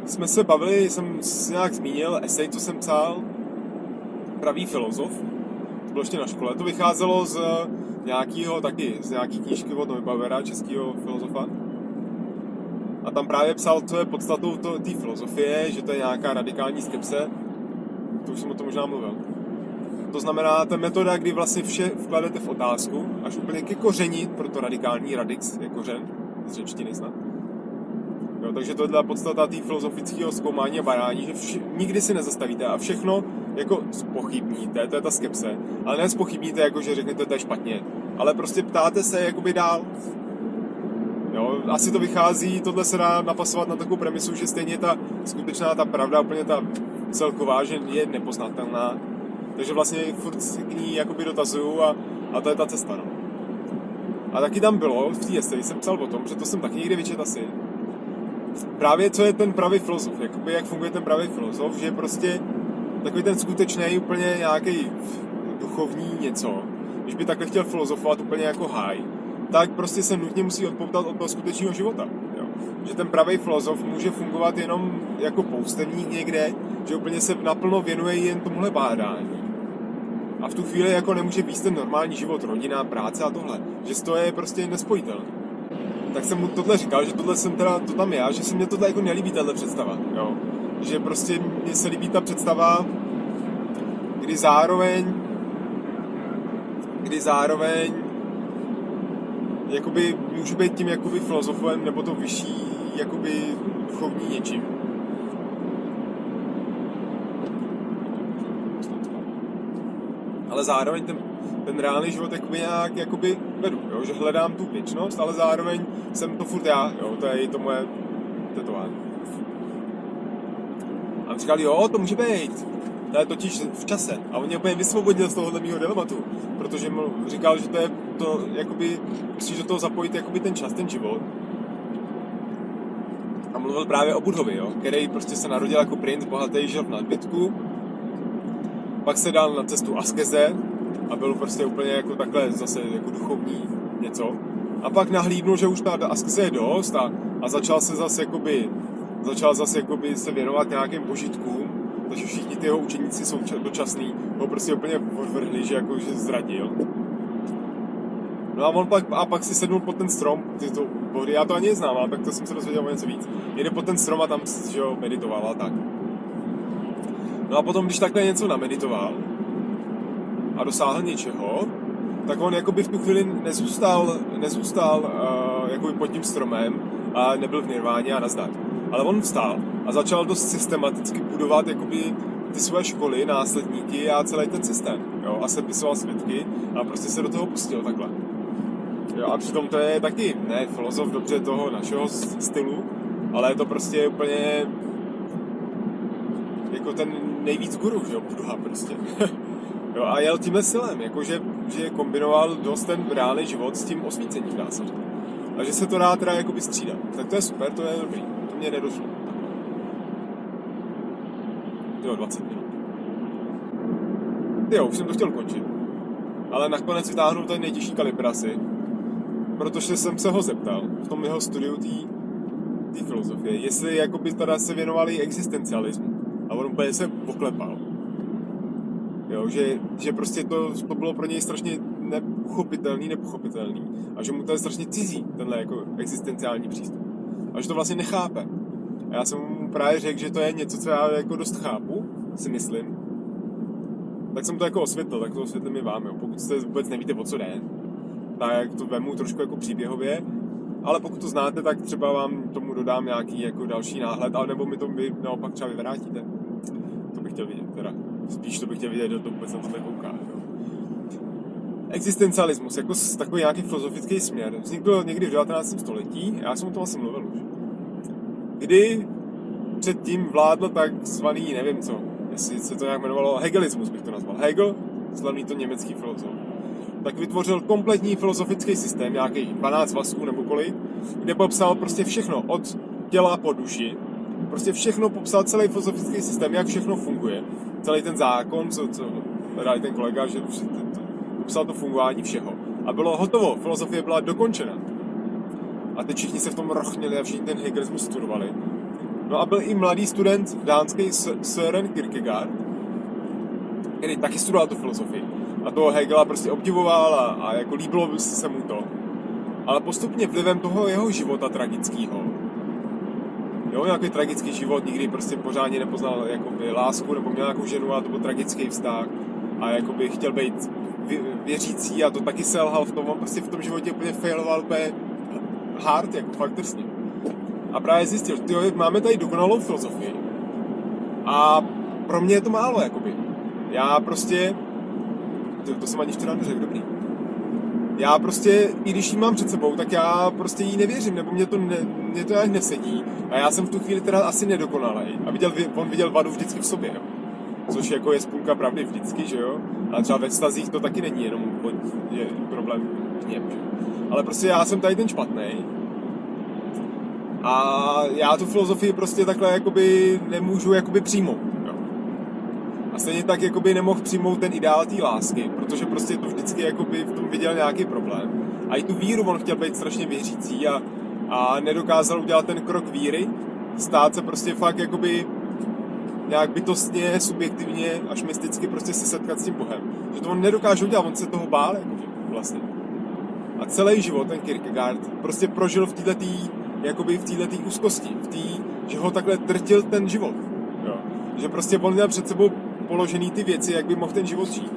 jsme 0.07 0.29
se 0.29 0.45
bavili, 0.45 0.91
jsem 0.91 1.21
nějak 1.51 1.75
zmínil 1.75 2.21
esej, 2.23 2.49
co 2.49 2.61
jsem 2.61 2.79
psal, 2.79 3.23
pravý 4.41 4.67
filozof, 4.67 5.11
to 5.87 5.93
bylo 5.93 6.03
ještě 6.03 6.19
na 6.19 6.27
škole, 6.27 6.55
to 6.55 6.65
vycházelo 6.65 7.27
z 7.27 7.39
nějakého 8.05 8.61
taky, 8.61 8.99
z 9.01 9.11
nějaký 9.11 9.39
knížky 9.39 9.75
od 9.75 9.89
Neubauera, 9.89 10.43
českého 10.43 10.93
filozofa. 10.93 11.47
A 13.05 13.11
tam 13.11 13.27
právě 13.27 13.55
psal, 13.55 13.81
co 13.81 13.99
je 13.99 14.05
podstatou 14.05 14.57
té 14.57 14.91
filozofie, 15.01 15.73
že 15.73 15.83
to 15.83 15.93
je 15.93 15.99
nějaká 15.99 16.35
radikální 16.35 16.83
skepse. 16.83 17.31
To 18.27 18.33
už 18.33 18.41
jsem 18.41 18.51
o 18.51 18.55
tom 18.55 18.67
možná 18.67 18.87
mluvil. 18.87 19.15
To 20.13 20.21
znamená, 20.21 20.65
ta 20.65 20.77
metoda, 20.77 21.17
kdy 21.17 21.33
vlastně 21.33 21.63
vše 21.63 21.91
vkladete 22.05 22.39
v 22.39 22.49
otázku, 22.49 23.07
až 23.25 23.37
úplně 23.37 23.63
ke 23.63 23.75
koření, 23.75 24.27
proto 24.37 24.61
radikální 24.61 25.17
radix 25.17 25.59
je 25.61 25.69
kořen, 25.69 26.03
z 26.47 26.53
řečtiny 26.53 26.95
snad. 26.95 27.13
Jo, 28.43 28.53
takže 28.53 28.75
to 28.75 28.83
je 28.83 28.89
ta 28.89 29.03
podstata 29.03 29.47
té 29.47 29.57
filozofického 29.57 30.33
zkoumání 30.33 30.81
a 30.81 30.83
barání, 30.83 31.27
že 31.27 31.33
vši, 31.33 31.63
nikdy 31.77 32.01
si 32.01 32.15
nezastavíte 32.15 32.67
a 32.67 32.79
všechno 32.79 33.25
jako 33.57 33.83
spochybníte, 33.91 34.87
to 34.87 34.97
je 34.97 35.03
ta 35.03 35.11
skepse, 35.11 35.57
ale 35.85 35.99
ne 35.99 36.09
spochybníte 36.09 36.61
jako, 36.61 36.81
že 36.81 36.95
řeknete, 36.95 37.27
to 37.27 37.33
je 37.33 37.39
špatně, 37.39 37.83
ale 38.19 38.35
prostě 38.35 38.63
ptáte 38.63 39.03
se 39.03 39.21
jakoby 39.21 39.53
dál. 39.53 39.81
Jo, 41.33 41.59
asi 41.69 41.91
to 41.91 41.99
vychází, 41.99 42.61
tohle 42.61 42.85
se 42.85 42.99
dá 42.99 43.23
napasovat 43.23 43.69
na 43.69 43.77
takovou 43.77 43.97
premisu, 43.97 44.35
že 44.35 44.47
stejně 44.47 44.79
ta 44.79 44.97
skutečná, 45.25 45.75
ta 45.75 45.85
pravda, 45.85 46.21
úplně 46.21 46.45
ta 46.45 46.63
celková, 47.11 47.65
že 47.65 47.79
je 47.87 48.07
nepoznatelná, 48.07 48.99
takže 49.59 49.75
vlastně 49.75 49.99
furt 50.19 50.37
k 50.69 50.75
ní 50.75 50.95
jakoby 50.95 51.25
dotazuju 51.25 51.83
a, 51.83 51.97
a 52.33 52.41
to 52.41 52.49
je 52.49 52.55
ta 52.55 52.67
cesta, 52.67 52.97
no. 52.97 53.03
A 54.33 54.41
taky 54.41 54.61
tam 54.61 54.79
bylo, 54.79 55.11
v 55.11 55.19
té 55.19 55.39
esej 55.39 55.63
jsem 55.63 55.79
psal 55.79 55.95
o 55.95 56.07
tom, 56.07 56.23
že 56.27 56.35
to 56.35 56.45
jsem 56.45 56.61
taky 56.61 56.77
někde 56.77 56.97
vyčet 56.97 57.21
asi, 57.21 57.45
právě 58.79 59.11
co 59.11 59.23
je 59.23 59.33
ten 59.33 59.53
pravý 59.53 59.79
filozof, 59.79 60.21
jakoby 60.21 60.53
jak 60.53 60.65
funguje 60.65 60.91
ten 60.91 61.03
pravý 61.03 61.29
filozof, 61.29 61.77
že 61.77 61.93
prostě 61.93 62.41
takový 63.03 63.23
ten 63.23 63.39
skutečný, 63.39 63.99
úplně 63.99 64.35
nějaký 64.39 64.91
duchovní 65.61 66.11
něco, 66.21 66.63
když 67.03 67.15
by 67.15 67.25
takhle 67.25 67.47
chtěl 67.47 67.65
filozofovat 67.65 68.21
úplně 68.21 68.45
jako 68.45 68.69
haj, 68.69 68.99
tak 69.51 69.71
prostě 69.71 70.03
se 70.03 70.17
nutně 70.17 70.43
musí 70.43 70.67
odpoutat 70.67 71.07
od 71.07 71.17
toho 71.17 71.29
skutečného 71.29 71.73
života. 71.73 72.07
Jo. 72.37 72.45
Že 72.85 72.95
ten 72.95 73.09
pravý 73.09 73.37
filozof 73.37 73.85
může 73.85 74.11
fungovat 74.11 74.59
jenom 74.59 75.01
jako 75.19 75.43
poustevník 75.43 76.11
někde, 76.11 76.53
že 76.89 76.97
úplně 76.97 77.21
se 77.21 77.35
naplno 77.43 77.83
věnuje 77.83 78.17
jen 78.17 78.41
tomuhle 78.41 78.71
bádání. 78.71 79.38
A 80.43 80.49
v 80.49 80.55
tu 80.55 80.63
chvíli 80.63 80.91
jako 80.91 81.15
nemůže 81.15 81.43
být 81.43 81.63
ten 81.63 81.75
normální 81.75 82.17
život, 82.17 82.45
rodina, 82.45 82.85
práce 82.85 83.25
a 83.25 83.31
tohle. 83.31 83.61
Že 83.87 84.03
to 84.03 84.17
je 84.17 84.33
prostě 84.33 84.67
nespojitelné 84.67 85.39
tak 86.15 86.25
jsem 86.25 86.39
mu 86.39 86.49
tohle 86.49 86.77
říkal, 86.77 87.05
že 87.05 87.13
tohle 87.13 87.37
jsem 87.37 87.53
teda, 87.53 87.79
to 87.79 87.93
tam 87.93 88.13
já, 88.13 88.33
že 88.33 88.43
se 88.43 88.55
mě 88.55 88.67
tohle 88.67 88.89
jako 88.89 89.01
nelíbí, 89.01 89.31
tahle 89.31 89.55
představa, 89.55 89.99
jo. 90.17 90.33
Že 90.81 90.99
prostě 90.99 91.41
mně 91.65 91.75
se 91.75 91.89
líbí 91.89 92.09
ta 92.09 92.21
představa, 92.21 92.87
kdy 94.21 94.37
zároveň, 94.37 95.15
kdy 97.03 97.21
zároveň 97.21 97.93
jakoby 99.69 100.17
můžu 100.37 100.57
být 100.57 100.75
tím 100.75 100.89
jakoby 100.89 101.21
filozofem 101.21 101.85
nebo 101.85 102.03
to 102.03 102.15
vyšší 102.15 102.57
jakoby 102.97 103.33
duchovní 103.91 104.35
něčím. 104.35 104.78
Ale 110.59 110.65
zároveň 110.65 111.05
ten 111.05 111.19
ten 111.69 111.79
reálný 111.79 112.11
život 112.11 112.33
jakoby 112.33 112.59
nějak 112.59 112.97
jakoby 112.97 113.39
vedu, 113.61 113.81
jo? 113.93 114.05
že 114.05 114.13
hledám 114.13 114.53
tu 114.53 114.67
věčnost, 114.73 115.21
ale 115.21 115.33
zároveň 115.33 115.87
jsem 116.13 116.37
to 116.37 116.45
furt 116.45 116.67
já, 116.67 116.93
jo? 117.01 117.17
to 117.21 117.27
je 117.27 117.39
i 117.39 117.49
to 117.49 117.59
moje 117.59 117.87
tetování. 118.55 118.97
A 121.27 121.31
on 121.31 121.39
říkal, 121.39 121.61
jo, 121.61 121.89
to 121.89 121.99
může 121.99 122.17
být, 122.17 122.67
to 123.13 123.19
je 123.19 123.27
totiž 123.27 123.63
v 123.73 123.85
čase. 123.85 124.19
A 124.33 124.39
on 124.39 124.47
mě 124.47 124.57
úplně 124.57 124.75
vysvobodil 124.75 125.29
z 125.29 125.35
tohohle 125.35 125.61
mého 125.61 125.79
dilematu, 125.79 126.25
protože 126.59 126.91
mu 126.91 127.03
říkal, 127.27 127.59
že 127.59 127.69
to 127.69 127.79
je 127.79 127.91
to, 128.19 128.45
jakoby, 128.53 129.01
musíš 129.35 129.59
do 129.59 129.65
toho 129.65 129.79
zapojit 129.79 130.15
jakoby 130.15 130.41
ten 130.41 130.55
čas, 130.55 130.73
ten 130.73 130.89
život. 130.89 131.21
A 133.55 133.59
mluvil 133.59 133.85
právě 133.85 134.15
o 134.15 134.21
Budhovi, 134.21 134.57
jo, 134.57 134.73
který 134.81 135.09
prostě 135.09 135.37
se 135.37 135.49
narodil 135.49 135.79
jako 135.79 135.97
princ, 135.97 136.25
bohatý, 136.25 136.69
žil 136.69 136.83
v 136.83 136.91
nadbytku, 136.91 137.55
pak 139.09 139.19
se 139.19 139.33
dal 139.33 139.55
na 139.55 139.63
cestu 139.63 139.99
askeze, 139.99 140.57
a 141.11 141.17
byl 141.17 141.35
prostě 141.35 141.65
úplně 141.65 141.91
jako 141.91 142.17
takhle 142.17 142.53
zase 142.53 142.81
jako 142.95 143.11
duchovní 143.11 143.63
něco. 144.01 144.33
A 144.83 144.91
pak 144.91 145.11
nahlídnul, 145.11 145.57
že 145.57 145.67
už 145.67 145.81
ta 145.81 145.91
askeze 145.91 146.43
je 146.43 146.51
dost 146.51 146.95
a, 146.95 147.13
a 147.43 147.49
začal 147.49 147.81
se 147.81 147.97
zase 147.97 148.23
jakoby, 148.23 148.71
začal 149.23 149.55
zase 149.55 149.79
jakoby 149.79 150.17
se 150.17 150.31
věnovat 150.31 150.71
nějakým 150.71 151.03
požitkům, 151.03 151.71
takže 152.09 152.27
všichni 152.27 152.57
ty 152.57 152.67
jeho 152.67 152.79
učeníci 152.79 153.25
jsou 153.25 153.39
dočasný, 153.63 154.15
ho 154.39 154.47
prostě 154.47 154.75
úplně 154.75 155.01
odvrhli, 155.23 155.65
že 155.65 155.75
jako, 155.75 155.99
že 155.99 156.15
zradil. 156.15 156.71
No 158.55 158.65
a 158.65 158.69
on 158.69 158.87
pak, 158.87 159.05
a 159.11 159.27
pak 159.27 159.45
si 159.45 159.55
sednul 159.55 159.81
pod 159.81 159.97
ten 159.97 160.09
strom, 160.09 160.43
ty 160.59 160.71
to 160.71 160.87
já 161.27 161.45
to 161.45 161.55
ani 161.55 161.69
neznám, 161.69 161.97
ale 161.97 162.09
tak 162.09 162.21
to 162.21 162.33
jsem 162.33 162.47
se 162.47 162.55
dozvěděl 162.55 162.87
o 162.87 162.91
něco 162.91 163.07
víc. 163.07 163.29
Jde 163.57 163.71
pod 163.71 163.87
ten 163.87 163.99
strom 163.99 164.21
a 164.23 164.27
tam 164.27 164.41
že 164.71 164.79
jo, 164.79 164.97
meditoval 165.01 165.49
a 165.51 165.55
tak. 165.55 165.73
No 167.49 167.59
a 167.59 167.63
potom, 167.63 167.85
když 167.85 167.99
takhle 167.99 168.25
něco 168.25 168.49
nameditoval, 168.49 169.13
a 170.57 170.65
dosáhl 170.65 171.03
něčeho, 171.03 171.65
tak 172.27 172.41
on 172.41 172.55
jakoby 172.55 172.83
v 172.83 172.89
tu 172.89 172.99
chvíli 172.99 173.25
nezůstal, 173.43 174.17
nezůstal 174.39 175.01
uh, 175.01 175.71
jakoby 175.73 175.93
pod 175.93 176.07
tím 176.07 176.25
stromem 176.25 176.75
a 177.15 177.37
nebyl 177.37 177.63
v 177.63 177.69
nirváně 177.69 178.15
a 178.15 178.21
nazdar. 178.21 178.51
Ale 178.93 179.03
on 179.03 179.21
vstal 179.21 179.57
a 179.87 179.93
začal 179.93 180.25
dost 180.25 180.49
systematicky 180.49 181.21
budovat 181.21 181.69
jakoby 181.69 182.15
ty 182.53 182.61
své 182.61 182.85
školy, 182.85 183.27
následníky 183.27 184.11
a 184.11 184.25
celý 184.25 184.49
ten 184.49 184.63
systém. 184.63 185.03
Jo? 185.25 185.39
A 185.43 185.49
sepisoval 185.49 185.97
svědky 185.97 186.47
a 186.81 186.85
prostě 186.85 187.09
se 187.09 187.23
do 187.23 187.29
toho 187.29 187.47
pustil 187.47 187.83
takhle. 187.83 188.09
Jo? 189.17 189.27
A 189.27 189.39
přitom 189.39 189.69
to 189.69 189.79
je 189.79 190.01
taky, 190.01 190.37
ne 190.49 190.67
filozof 190.67 191.11
dobře 191.11 191.41
toho 191.41 191.71
našeho 191.71 192.09
stylu, 192.39 192.85
ale 193.33 193.51
je 193.51 193.55
to 193.55 193.67
prostě 193.67 194.09
úplně 194.09 194.67
jako 196.73 196.93
ten 196.93 197.13
nejvíc 197.45 197.77
guru, 197.77 198.03
že 198.09 198.15
jo, 198.15 198.21
Buddha 198.21 198.57
prostě. 198.57 198.97
Jo, 199.95 200.05
a 200.05 200.21
jel 200.21 200.39
tímhle 200.39 200.63
stylem, 200.63 201.01
jakože 201.01 201.43
že 201.69 201.91
kombinoval 201.91 202.57
dost 202.57 202.85
ten 202.85 203.05
reálný 203.15 203.47
život 203.47 203.77
s 203.77 203.85
tím 203.85 204.05
osvícením, 204.05 204.57
dá 204.57 204.71
se 204.71 204.83
říct. 204.83 204.95
A 205.59 205.65
že 205.65 205.73
se 205.73 205.87
to 205.87 205.99
dá 205.99 206.17
teda 206.17 206.33
jakoby 206.33 206.61
střídat. 206.61 206.97
Tak 207.17 207.29
to 207.29 207.35
je 207.35 207.43
super, 207.43 207.73
to 207.73 207.83
je 207.83 207.97
dobrý. 208.01 208.23
To 208.23 208.57
mě 208.57 208.71
nedošlo. 208.71 209.05
Jo, 212.03 212.17
20 212.17 212.45
minut. 212.49 212.65
Jo, 214.71 214.87
už 214.87 214.97
jsem 214.97 215.07
to 215.07 215.13
chtěl 215.13 215.31
končit. 215.31 215.63
Ale 216.51 216.69
nakonec 216.69 217.09
vytáhnu 217.09 217.43
ten 217.43 217.61
nejtěžší 217.61 217.93
kalibr 217.93 218.27
asi. 218.27 218.59
Protože 219.59 219.97
jsem 219.97 220.19
se 220.19 220.31
ho 220.31 220.43
zeptal 220.43 220.83
v 221.05 221.09
tom 221.09 221.25
jeho 221.25 221.41
studiu 221.41 221.77
té 222.93 223.05
filozofie, 223.05 223.57
jestli 223.57 223.97
jakoby 223.97 224.33
teda 224.33 224.59
se 224.59 224.75
věnovali 224.75 225.21
existencialismu. 225.21 226.18
Úplně 226.79 226.93
se 226.93 227.09
poklepal 227.09 227.79
Jo, 229.29 229.49
že, 229.49 229.81
že 229.99 230.13
prostě 230.13 230.45
to, 230.45 230.73
to 230.89 230.95
bylo 230.95 231.15
pro 231.15 231.27
něj 231.27 231.41
strašně 231.41 231.79
neuchopitelný, 232.01 233.09
nepochopitelný 233.09 233.83
a 234.17 234.23
že 234.23 234.33
mu 234.33 234.43
to 234.43 234.53
je 234.53 234.59
strašně 234.59 234.87
cizí, 234.87 235.25
tenhle 235.37 235.59
jako 235.59 235.85
existenciální 235.99 236.69
přístup. 236.69 237.03
A 237.55 237.61
že 237.61 237.69
to 237.69 237.75
vlastně 237.75 237.97
nechápe. 237.97 238.47
A 239.11 239.15
já 239.15 239.25
jsem 239.25 239.39
mu 239.39 239.69
právě 239.69 240.01
řekl, 240.01 240.19
že 240.19 240.31
to 240.31 240.41
je 240.41 240.53
něco, 240.53 240.79
co 240.79 240.91
já 240.91 241.13
jako 241.13 241.37
dost 241.37 241.57
chápu, 241.57 242.07
si 242.37 242.51
myslím. 242.51 242.97
tak 244.35 244.45
jsem 244.45 244.59
to 244.59 244.65
jako 244.65 244.83
osvětlil, 244.83 245.21
tak 245.21 245.35
to 245.35 245.43
osvětlím 245.43 245.77
i 245.77 245.83
vám, 245.83 246.07
jo. 246.07 246.15
Pokud 246.21 246.41
jste 246.41 246.59
vůbec 246.59 246.89
nevíte, 246.89 247.15
o 247.15 247.25
co 247.25 247.39
jde, 247.39 247.61
tak 248.39 248.75
to 248.75 248.87
vemu 248.87 249.15
trošku 249.15 249.41
jako 249.41 249.57
příběhově, 249.57 250.23
ale 250.83 251.01
pokud 251.01 251.21
to 251.21 251.29
znáte, 251.29 251.63
tak 251.63 251.83
třeba 251.83 252.13
vám 252.13 252.43
tomu 252.43 252.75
dodám 252.75 253.05
nějaký 253.05 253.41
jako 253.43 253.67
další 253.67 254.01
náhled, 254.01 254.33
nebo 254.47 254.67
mi 254.67 254.77
to 254.77 254.89
vy 254.89 255.15
naopak 255.23 255.53
třeba 255.53 255.71
vyvrátíte. 255.71 256.38
Chtěl 257.39 257.47
vidět, 257.47 257.75
teda. 257.75 257.93
Spíš 258.29 258.59
to 258.59 258.67
bych 258.67 258.79
chtěl 258.79 258.91
vidět, 258.91 259.11
že 259.11 259.19
to 259.19 259.31
vůbec 259.31 259.53
na 259.53 259.59
to 259.59 259.69
nekouká. 259.69 260.09
Jo. 260.09 260.41
Existencialismus, 261.91 262.77
jako 262.77 262.93
takový 263.19 263.41
nějaký 263.41 263.63
filozofický 263.63 264.21
směr, 264.21 264.55
vznikl 264.63 265.03
někdy 265.07 265.27
v 265.27 265.31
19. 265.31 265.81
století, 265.81 266.39
já 266.43 266.57
jsem 266.57 266.69
o 266.69 266.71
tom 266.71 266.83
asi 266.83 266.99
mluvil 266.99 267.27
už. 267.35 267.41
Kdy 268.59 269.09
předtím 269.81 270.25
vládl 270.25 270.69
takzvaný, 270.69 271.53
nevím 271.53 271.83
co, 271.83 272.01
jestli 272.33 272.59
se 272.59 272.75
to 272.75 272.85
nějak 272.85 273.01
jmenovalo, 273.01 273.37
hegelismus 273.37 273.89
bych 273.89 274.03
to 274.03 274.11
nazval. 274.11 274.37
Hegel, 274.39 274.77
slavný 275.15 275.45
to 275.45 275.55
německý 275.55 275.95
filozof, 275.95 276.31
tak 277.05 277.19
vytvořil 277.19 277.61
kompletní 277.61 278.17
filozofický 278.17 278.77
systém, 278.77 279.13
nějaký 279.13 279.47
12 279.47 279.91
svazků 279.91 280.25
nebo 280.25 280.43
kolik, 280.43 280.75
kde 281.23 281.35
popsal 281.35 281.75
prostě 281.75 282.05
všechno 282.05 282.43
od 282.47 282.79
těla 283.09 283.37
po 283.37 283.53
duši, 283.53 283.97
prostě 284.51 284.73
všechno 284.73 285.09
popsal, 285.09 285.45
celý 285.45 285.69
filozofický 285.69 286.23
systém, 286.23 286.55
jak 286.55 286.67
všechno 286.67 286.97
funguje, 286.97 287.43
celý 287.83 288.03
ten 288.03 288.17
zákon, 288.17 288.71
co, 288.71 288.89
co 288.89 289.05
dali 289.65 289.81
ten 289.81 289.95
kolega, 289.95 290.27
že 290.27 290.43
popsal 291.39 291.65
to 291.65 291.75
fungování 291.75 292.23
všeho. 292.23 292.53
A 292.87 292.93
bylo 292.93 293.17
hotovo, 293.17 293.57
filozofie 293.63 294.03
byla 294.03 294.21
dokončena. 294.21 294.73
A 295.97 296.05
teď 296.05 296.17
všichni 296.17 296.41
se 296.41 296.51
v 296.51 296.55
tom 296.55 296.71
rochněli 296.71 297.19
a 297.19 297.23
všichni 297.23 297.47
ten 297.47 297.59
hegelismus 297.59 298.05
studovali. 298.05 298.53
No 299.29 299.41
a 299.41 299.47
byl 299.47 299.61
i 299.63 299.75
mladý 299.75 300.07
student 300.07 300.65
dánský 300.65 301.13
Søren 301.43 301.89
Kierkegaard, 301.89 302.51
který 303.99 304.17
taky 304.17 304.39
studoval 304.39 304.67
tu 304.67 304.75
filozofii. 304.75 305.25
A 305.65 305.71
toho 305.71 305.91
Hegela 305.91 306.25
prostě 306.25 306.53
obdivoval 306.53 307.15
a, 307.15 307.27
a 307.27 307.55
jako 307.55 307.75
líbilo 307.75 308.07
by 308.07 308.19
se 308.19 308.49
mu 308.49 308.61
to. 308.61 308.79
Ale 309.67 309.81
postupně 309.81 310.27
vlivem 310.27 310.59
toho 310.59 310.89
jeho 310.89 311.11
života 311.11 311.49
tragického, 311.49 312.23
jo, 313.79 313.87
nějaký 313.87 314.11
tragický 314.11 314.53
život, 314.53 314.87
nikdy 314.87 315.09
prostě 315.09 315.37
pořádně 315.37 315.79
nepoznal 315.79 316.25
jakoby, 316.29 316.73
lásku 316.73 317.15
nebo 317.15 317.31
měl 317.31 317.47
nějakou 317.47 317.67
ženu 317.67 317.95
a 317.95 318.01
to 318.01 318.09
byl 318.09 318.19
tragický 318.21 318.69
vztah 318.69 319.07
a 319.61 319.71
jakoby 319.71 320.09
chtěl 320.09 320.33
být 320.33 320.71
věřící 321.45 322.05
a 322.05 322.11
to 322.11 322.21
taky 322.21 322.45
selhal 322.45 322.85
v 322.85 322.93
tom, 322.93 323.09
on 323.09 323.19
prostě 323.19 323.41
v 323.41 323.49
tom 323.49 323.63
životě 323.63 323.93
úplně 323.93 324.13
failoval 324.13 324.61
úplně 324.61 324.93
hard, 325.81 326.15
jako 326.15 326.33
fakt 326.33 326.53
drsně. 326.53 326.83
A 327.73 327.81
právě 327.81 328.07
zjistil, 328.07 328.37
že 328.37 328.73
máme 328.75 329.01
tady 329.01 329.17
dokonalou 329.17 329.61
filozofii 329.61 330.15
a 331.27 331.65
pro 332.07 332.21
mě 332.21 332.35
je 332.35 332.41
to 332.41 332.51
málo, 332.51 332.81
jakoby. 332.81 333.15
Já 333.71 334.01
prostě, 334.01 334.57
to, 335.65 335.75
to 335.75 335.87
jsem 335.87 336.01
ani 336.01 336.13
včera 336.13 336.35
neřekl, 336.35 336.61
dobrý. 336.61 336.83
Já 337.99 338.19
prostě, 338.19 338.71
i 338.85 338.91
když 338.91 339.13
ji 339.13 339.19
mám 339.19 339.35
před 339.35 339.51
sebou, 339.51 339.77
tak 339.77 339.93
já 339.93 340.33
prostě 340.37 340.65
jí 340.65 340.77
nevěřím, 340.77 341.15
nebo 341.15 341.33
mě 341.33 341.47
to, 341.47 341.59
ne, 341.59 341.77
mě 342.09 342.25
to 342.25 342.33
nějak 342.33 342.51
nesedí. 342.51 343.05
A 343.31 343.39
já 343.39 343.51
jsem 343.51 343.67
v 343.67 343.71
tu 343.71 343.79
chvíli 343.79 344.01
teda 344.01 344.21
asi 344.21 344.47
nedokonalý. 344.47 345.19
A 345.27 345.31
viděl, 345.31 345.53
on 345.75 345.89
viděl 345.89 346.11
vadu 346.11 346.31
vždycky 346.31 346.61
v 346.61 346.67
sobě, 346.67 346.91
jo. 346.95 347.01
Což 347.69 347.91
jako 347.91 348.13
je 348.13 348.21
spůlka 348.21 348.55
pravdy 348.55 348.85
vždycky, 348.85 349.27
že 349.27 349.37
jo. 349.37 349.59
Ale 349.93 350.03
třeba 350.03 350.19
ve 350.19 350.29
vztazích 350.29 350.69
to 350.69 350.81
taky 350.81 351.03
není 351.03 351.25
jenom 351.25 351.43
je 352.11 352.27
problém 352.51 352.83
v 353.27 353.29
něm, 353.29 353.43
že? 353.51 353.57
Ale 354.11 354.23
prostě 354.23 354.47
já 354.47 354.65
jsem 354.65 354.81
tady 354.81 354.97
ten 354.97 355.09
špatný 355.09 355.65
a 357.43 358.03
já 358.17 358.37
tu 358.37 358.47
filozofii 358.47 358.93
prostě 358.93 359.25
takhle 359.25 359.53
jakoby 359.53 360.21
nemůžu 360.29 360.73
jakoby 360.73 361.01
přijmout. 361.01 361.39
Jo. 361.67 361.73
A 362.93 362.99
stejně 362.99 363.23
tak 363.23 363.43
jakoby 363.43 363.75
nemohl 363.75 364.01
přijmout 364.01 364.39
ten 364.39 364.53
ideál 364.53 364.87
té 364.87 365.03
lásky, 365.03 365.51
protože 365.57 365.87
prostě 365.87 366.17
to 366.17 366.27
vždycky 366.27 366.63
jakoby 366.63 367.05
v 367.05 367.13
tom 367.13 367.29
viděl 367.29 367.55
nějaký 367.55 367.85
problém. 367.85 368.51
A 368.71 368.77
i 368.77 368.83
tu 368.83 368.95
víru 368.95 369.23
on 369.23 369.39
chtěl 369.39 369.57
být 369.57 369.77
strašně 369.77 370.07
věřící 370.07 370.69
a, 370.69 370.83
a 371.29 371.61
nedokázal 371.61 372.21
udělat 372.21 372.47
ten 372.47 372.61
krok 372.61 372.93
víry, 372.93 373.29
stát 373.77 374.15
se 374.15 374.23
prostě 374.23 374.55
fakt 374.55 374.79
jakoby 374.79 375.27
nějak 376.29 376.51
bytostně, 376.51 377.21
subjektivně, 377.21 378.01
až 378.09 378.23
mysticky 378.23 378.67
prostě 378.67 378.93
se 378.93 379.07
setkat 379.07 379.41
s 379.41 379.45
tím 379.45 379.55
Bohem. 379.55 379.81
Že 380.15 380.21
to 380.21 380.31
on 380.31 380.41
nedokáže 380.41 380.85
udělat, 380.85 381.07
on 381.07 381.17
se 381.17 381.27
toho 381.27 381.47
bál 381.47 381.75
jakoby, 381.75 382.03
vlastně. 382.29 382.61
A 383.59 383.67
celý 383.67 384.03
život 384.03 384.29
ten 384.29 384.41
Kierkegaard 384.41 385.09
prostě 385.23 385.49
prožil 385.49 385.87
v 385.87 385.93
této 385.93 386.25
jakoby 386.83 387.19
v 387.19 387.25
této 387.25 387.57
úzkosti, 387.67 388.17
v 388.23 388.27
tý, 388.27 388.61
že 388.87 388.99
ho 388.99 389.11
takhle 389.11 389.37
drtil 389.37 389.83
ten 389.83 390.09
život. 390.09 390.35
Jo. 390.85 390.95
Že 391.37 391.49
prostě 391.49 391.79
on 391.79 391.95
měl 391.95 392.09
před 392.09 392.29
sebou 392.29 392.51
položený 392.89 393.31
ty 393.31 393.45
věci, 393.45 393.73
jak 393.73 393.87
by 393.87 393.97
mohl 393.97 394.13
ten 394.13 394.27
život 394.27 394.49
žít. 394.49 394.73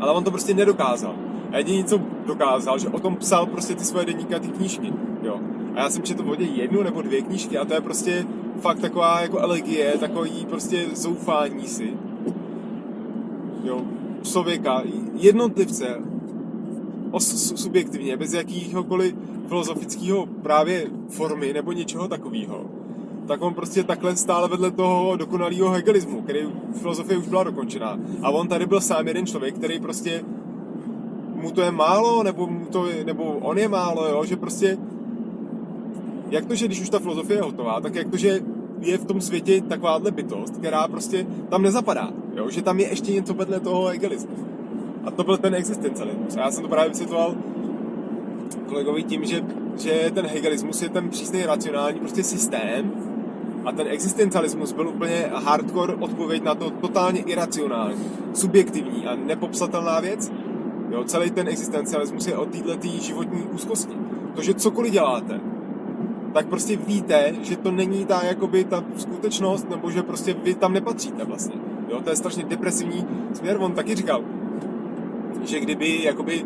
Ale 0.00 0.12
on 0.12 0.24
to 0.24 0.30
prostě 0.30 0.54
nedokázal. 0.54 1.14
A 1.52 1.58
jediný, 1.58 1.84
co 1.84 2.00
dokázal, 2.26 2.78
že 2.78 2.88
o 2.88 3.00
tom 3.00 3.16
psal 3.16 3.46
prostě 3.46 3.74
ty 3.74 3.84
svoje 3.84 4.06
denníky 4.06 4.34
a 4.34 4.38
ty 4.38 4.48
knížky. 4.48 4.92
Jo. 5.22 5.40
A 5.74 5.80
já 5.80 5.90
jsem 5.90 6.02
četl 6.02 6.22
vodě 6.22 6.44
jednu 6.44 6.82
nebo 6.82 7.02
dvě 7.02 7.22
knížky 7.22 7.58
a 7.58 7.64
to 7.64 7.74
je 7.74 7.80
prostě 7.80 8.26
fakt 8.60 8.78
taková 8.78 9.20
jako 9.20 9.38
elegie, 9.38 9.98
takový 10.00 10.46
prostě 10.48 10.86
zoufání 10.94 11.66
si. 11.66 11.92
Jo. 13.64 13.82
Člověka, 14.22 14.82
jednotlivce, 15.14 16.00
subjektivně, 17.56 18.16
bez 18.16 18.32
jakýhokoliv 18.32 19.14
filozofického 19.48 20.26
právě 20.26 20.86
formy 21.08 21.52
nebo 21.52 21.72
něčeho 21.72 22.08
takového, 22.08 22.64
tak 23.26 23.42
on 23.42 23.54
prostě 23.54 23.84
takhle 23.84 24.16
stále 24.16 24.48
vedle 24.48 24.70
toho 24.70 25.16
dokonalého 25.16 25.70
hegelismu, 25.70 26.22
který 26.22 26.40
filozofie 26.72 27.18
už 27.18 27.28
byla 27.28 27.44
dokončená. 27.44 27.98
A 28.22 28.30
on 28.30 28.48
tady 28.48 28.66
byl 28.66 28.80
sám 28.80 29.08
jeden 29.08 29.26
člověk, 29.26 29.54
který 29.54 29.80
prostě 29.80 30.24
mu 31.36 31.50
to 31.50 31.62
je 31.62 31.70
málo, 31.70 32.22
nebo, 32.22 32.46
mu 32.46 32.66
to 32.66 32.86
nebo 33.04 33.24
on 33.24 33.58
je 33.58 33.68
málo, 33.68 34.08
jo? 34.08 34.24
že 34.24 34.36
prostě 34.36 34.78
jak 36.30 36.46
to, 36.46 36.54
že 36.54 36.66
když 36.66 36.80
už 36.80 36.90
ta 36.90 36.98
filozofie 36.98 37.38
je 37.38 37.42
hotová, 37.42 37.80
tak 37.80 37.94
jak 37.94 38.08
to, 38.08 38.16
že 38.16 38.40
je 38.80 38.98
v 38.98 39.04
tom 39.04 39.20
světě 39.20 39.60
takováhle 39.60 40.10
bytost, 40.10 40.56
která 40.56 40.88
prostě 40.88 41.26
tam 41.48 41.62
nezapadá, 41.62 42.10
jo? 42.36 42.50
že 42.50 42.62
tam 42.62 42.80
je 42.80 42.88
ještě 42.88 43.12
něco 43.12 43.34
vedle 43.34 43.60
toho 43.60 43.86
hegelismu. 43.86 44.36
A 45.04 45.10
to 45.10 45.24
byl 45.24 45.36
ten 45.36 45.54
existencialismus. 45.54 46.36
A 46.36 46.40
já 46.40 46.50
jsem 46.50 46.62
to 46.62 46.68
právě 46.68 46.88
vysvětloval 46.88 47.34
kolegovi 48.66 49.02
tím, 49.02 49.24
že, 49.24 49.44
že 49.78 50.10
ten 50.14 50.26
hegelismus 50.26 50.82
je 50.82 50.88
ten 50.88 51.08
přísný 51.08 51.46
racionální 51.46 52.00
prostě 52.00 52.24
systém 52.24 52.92
a 53.64 53.72
ten 53.72 53.86
existencialismus 53.86 54.72
byl 54.72 54.88
úplně 54.88 55.30
hardcore 55.34 55.94
odpověď 55.94 56.42
na 56.42 56.54
to 56.54 56.70
totálně 56.70 57.20
iracionální, 57.20 58.04
subjektivní 58.34 59.06
a 59.06 59.14
nepopsatelná 59.14 60.00
věc. 60.00 60.32
Jo, 60.90 61.04
celý 61.04 61.30
ten 61.30 61.48
existencialismus 61.48 62.26
je 62.26 62.36
o 62.36 62.46
této 62.46 62.88
životní 63.00 63.42
úzkosti. 63.42 63.94
To, 64.34 64.42
že 64.42 64.54
cokoliv 64.54 64.92
děláte, 64.92 65.40
tak 66.32 66.46
prostě 66.46 66.76
víte, 66.76 67.32
že 67.42 67.56
to 67.56 67.70
není 67.70 68.04
ta, 68.04 68.22
jakoby, 68.24 68.64
ta 68.64 68.84
skutečnost, 68.96 69.70
nebo 69.70 69.90
že 69.90 70.02
prostě 70.02 70.34
vy 70.34 70.54
tam 70.54 70.72
nepatříte 70.72 71.24
vlastně. 71.24 71.54
Jo, 71.88 72.00
to 72.00 72.10
je 72.10 72.16
strašně 72.16 72.44
depresivní 72.44 73.06
směr. 73.32 73.56
On 73.60 73.72
taky 73.72 73.94
říkal, 73.94 74.22
že 75.44 75.60
kdyby 75.60 76.02
jakoby 76.02 76.44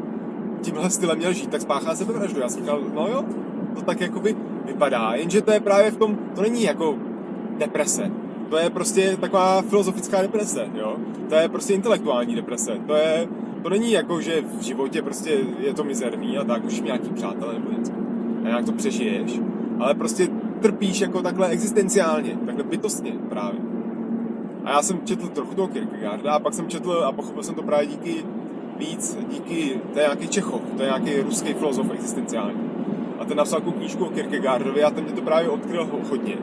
tímhle 0.61 0.91
stylem 0.91 1.19
měl 1.19 1.33
žít, 1.33 1.51
tak 1.51 1.61
spáchá 1.61 1.95
sebevraždu. 1.95 2.41
Já 2.41 2.49
jsem 2.49 2.63
říkal, 2.63 2.81
no 2.95 3.09
jo, 3.09 3.25
to 3.75 3.83
tak 3.83 4.01
jakoby 4.01 4.37
vypadá, 4.67 5.13
jenže 5.15 5.43
to 5.43 5.53
je 5.53 5.61
právě 5.61 5.91
v 5.91 5.97
tom, 5.97 6.19
to 6.35 6.43
není 6.43 6.63
jako 6.63 6.97
deprese. 7.59 8.11
To 8.51 8.57
je 8.57 8.71
prostě 8.71 9.17
taková 9.21 9.63
filozofická 9.63 10.23
deprese, 10.23 10.69
jo. 10.75 10.97
To 11.29 11.35
je 11.35 11.49
prostě 11.49 11.75
intelektuální 11.75 12.35
deprese. 12.35 12.73
To 12.87 12.95
je, 12.95 13.29
to 13.63 13.69
není 13.69 13.93
jako, 13.93 14.21
že 14.21 14.43
v 14.59 14.63
životě 14.63 15.03
prostě 15.03 15.39
je 15.59 15.75
to 15.75 15.85
mizerný 15.85 16.39
a 16.39 16.45
tak 16.45 16.65
už 16.65 16.81
nějaký 16.81 17.11
přátelé 17.11 17.55
nebo 17.55 17.79
něco. 17.79 17.93
A 18.45 18.49
nějak 18.49 18.65
to 18.65 18.73
přežiješ. 18.73 19.41
Ale 19.79 19.95
prostě 19.95 20.29
trpíš 20.61 21.01
jako 21.01 21.23
takhle 21.23 21.49
existenciálně, 21.49 22.39
takhle 22.47 22.65
bytostně 22.65 23.13
právě. 23.29 23.61
A 24.65 24.71
já 24.71 24.83
jsem 24.83 25.01
četl 25.05 25.29
trochu 25.29 25.55
toho 25.55 25.69
Kierkegaarda 25.69 26.33
a 26.33 26.39
pak 26.39 26.55
jsem 26.55 26.69
četl 26.69 26.93
a 26.93 27.13
pochopil 27.13 27.43
jsem 27.43 27.55
to 27.55 27.63
právě 27.63 27.87
díky 27.87 28.25
víc 28.79 29.19
díky, 29.29 29.81
to 29.93 29.99
je 29.99 30.05
nějaký 30.05 30.29
Čechov, 30.29 30.63
to 30.77 30.83
je 30.83 30.89
nějaký 30.89 31.23
ruský 31.23 31.55
filozof 31.55 31.91
existenciální. 31.91 32.61
A 33.19 33.25
ten 33.25 33.37
napsal 33.37 33.61
tu 33.61 33.73
knížku 33.73 34.05
o 34.05 34.11
Kierkegaardovi 34.11 34.85
a 34.85 34.91
ten 34.91 35.05
mě 35.05 35.13
to 35.13 35.23
právě 35.23 35.49
odkryl 35.49 35.89
hodně. 36.11 36.37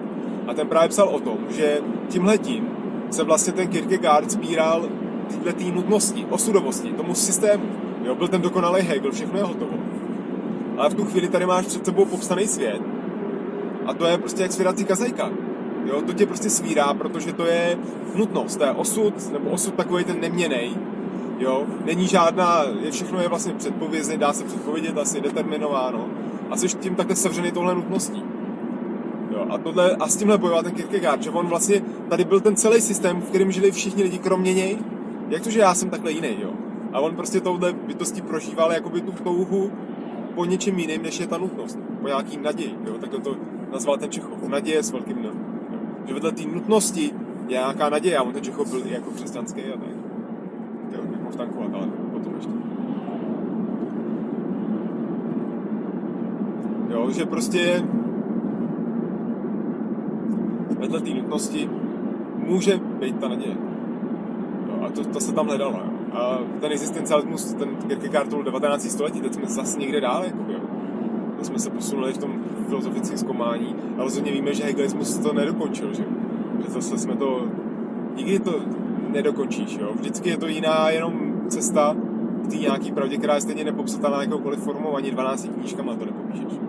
A 0.48 0.54
ten 0.54 0.68
právě 0.68 0.90
psal 0.90 1.10
o 1.10 1.20
tom, 1.20 1.38
že 1.50 1.80
tímhletím 2.10 2.70
se 3.10 3.24
vlastně 3.24 3.54
ten 3.54 3.68
Kierkegaard 3.68 4.32
spíral 4.32 4.90
této 5.36 5.64
nutnosti, 5.64 6.26
osudovosti, 6.30 6.90
tomu 6.90 7.16
systému. 7.16 7.64
Jo, 8.04 8.16
byl 8.16 8.28
ten 8.28 8.42
dokonalý 8.42 8.82
Hegel, 8.82 9.12
všechno 9.12 9.38
je 9.38 9.44
hotovo. 9.44 9.74
Ale 10.78 10.90
v 10.90 10.94
tu 10.94 11.06
chvíli 11.06 11.28
tady 11.28 11.46
máš 11.46 11.66
před 11.66 11.86
sebou 11.86 12.06
popsaný 12.06 12.48
svět 12.48 12.82
a 13.86 13.94
to 13.94 14.06
je 14.06 14.18
prostě 14.18 14.42
jak 14.42 14.52
svěrací 14.52 14.86
kazajka. 14.86 15.30
Jo, 15.86 16.02
to 16.02 16.14
tě 16.14 16.26
prostě 16.26 16.50
svírá, 16.50 16.94
protože 16.94 17.34
to 17.34 17.46
je 17.46 17.78
nutnost, 18.16 18.56
to 18.56 18.64
je 18.64 18.72
osud, 18.72 19.34
nebo 19.34 19.50
osud 19.50 19.74
takový 19.74 20.04
ten 20.04 20.22
neměnej, 20.22 20.74
Jo? 21.40 21.66
Není 21.86 22.08
žádná, 22.08 22.64
je 22.82 22.92
všechno 22.92 23.22
je 23.22 23.28
vlastně 23.28 23.54
předpovězné, 23.54 24.18
dá 24.18 24.34
se 24.34 24.44
předpovědět, 24.44 24.98
asi 24.98 25.22
determinováno. 25.22 26.06
A 26.50 26.58
jsi 26.58 26.68
tím 26.68 26.96
takhle 26.96 27.16
sevřený 27.16 27.52
tohle 27.52 27.76
nutností. 27.76 28.24
Jo? 29.32 29.46
A, 29.50 29.58
tohle, 29.58 29.96
a 29.96 30.08
s 30.08 30.18
tímhle 30.18 30.38
bojoval 30.38 30.64
ten 30.64 30.72
Kierkegaard, 30.72 31.24
že 31.24 31.30
on 31.30 31.48
vlastně, 31.48 31.82
tady 32.10 32.26
byl 32.26 32.40
ten 32.40 32.56
celý 32.56 32.82
systém, 32.82 33.22
v 33.22 33.30
kterém 33.30 33.52
žili 33.52 33.72
všichni 33.72 34.04
lidi 34.04 34.18
kromě 34.18 34.54
něj. 34.54 34.78
Jak 35.30 35.44
to, 35.44 35.50
že 35.50 35.60
já 35.60 35.76
jsem 35.76 35.90
takhle 35.90 36.12
jiný, 36.12 36.38
jo? 36.42 36.50
A 36.94 37.00
on 37.00 37.16
prostě 37.16 37.42
touhle 37.42 37.74
bytostí 37.74 38.22
prožíval 38.22 38.72
jakoby 38.72 39.02
tu 39.02 39.12
touhu 39.12 39.72
po 40.36 40.46
něčem 40.46 40.80
jiném, 40.80 41.02
než 41.02 41.20
je 41.20 41.28
ta 41.28 41.38
nutnost. 41.38 41.80
Po 42.02 42.08
nějaký 42.08 42.38
naději, 42.38 42.76
jo? 42.86 42.94
Tak 43.02 43.10
to 43.10 43.36
nazval 43.72 43.98
ten 43.98 44.12
Čechov. 44.12 44.48
Naděje 44.48 44.84
s 44.84 44.92
velkým 44.92 45.18
N. 45.18 45.32
Že 46.06 46.14
vedle 46.14 46.32
té 46.32 46.44
nutnosti 46.44 47.14
je 47.48 47.58
nějaká 47.58 47.90
naděje. 47.90 48.18
A 48.18 48.24
on 48.24 48.34
ten 48.34 48.44
Čechov 48.44 48.72
byl 48.72 48.82
jako 48.86 49.12
křesťanský 49.12 49.62
a 49.62 49.78
tak. 49.78 49.90
Jo, 50.92 51.02
jako 51.12 51.30
vtankovat, 51.30 51.74
ale 51.74 51.88
potom 52.12 52.34
ještě. 52.36 52.52
Jo, 56.90 57.12
že 57.12 57.26
prostě 57.26 57.84
vedle 60.80 61.02
té 61.02 61.10
nutnosti 61.10 61.70
může 62.38 62.80
být 63.00 63.20
ta 63.20 63.28
naděje. 63.28 63.56
Jo, 64.78 64.86
a 64.86 64.90
to, 64.90 65.04
to 65.04 65.20
se 65.20 65.34
tam 65.34 65.46
hledalo. 65.46 65.78
Jo. 65.78 65.92
A 66.12 66.40
ten 66.62 66.72
existencialismus, 66.72 67.54
ten 67.54 67.76
Kierkegaard 67.88 68.30
to 68.30 68.44
19. 68.44 68.92
století, 68.92 69.22
teď 69.22 69.34
jsme 69.34 69.48
zase 69.48 69.80
někde 69.80 70.02
dál. 70.02 70.24
Jako, 70.24 70.52
jo. 70.52 70.60
To 71.38 71.46
jsme 71.46 71.60
se 71.60 71.70
posunuli 71.70 72.14
v 72.14 72.18
tom 72.18 72.44
filozofickém 72.68 73.18
zkoumání, 73.18 73.76
ale 73.96 74.04
rozhodně 74.04 74.32
víme, 74.32 74.54
že 74.54 74.64
hegelismus 74.64 75.18
to 75.18 75.34
nedokončil. 75.34 75.94
Že, 75.94 76.04
že 76.66 76.72
zase 76.72 76.98
jsme 76.98 77.16
to... 77.16 77.48
Nikdy 78.16 78.40
to 78.40 78.60
nedokončíš. 79.10 79.78
Jo. 79.82 79.92
Vždycky 79.96 80.30
je 80.30 80.38
to 80.38 80.48
jiná 80.48 80.90
jenom 80.90 81.34
cesta 81.48 81.96
k 82.44 82.48
té 82.48 82.56
nějaký 82.56 82.92
pravdě, 82.92 83.18
která 83.18 83.36
je 83.36 83.42
stejně 83.42 83.64
nepopsatelná 83.64 84.22
jakoukoliv 84.22 84.60
formou, 84.60 84.96
ani 84.96 85.12
12 85.12 85.50
knížkama 85.54 85.96
to 85.96 86.06
nepopíšeš. 86.06 86.60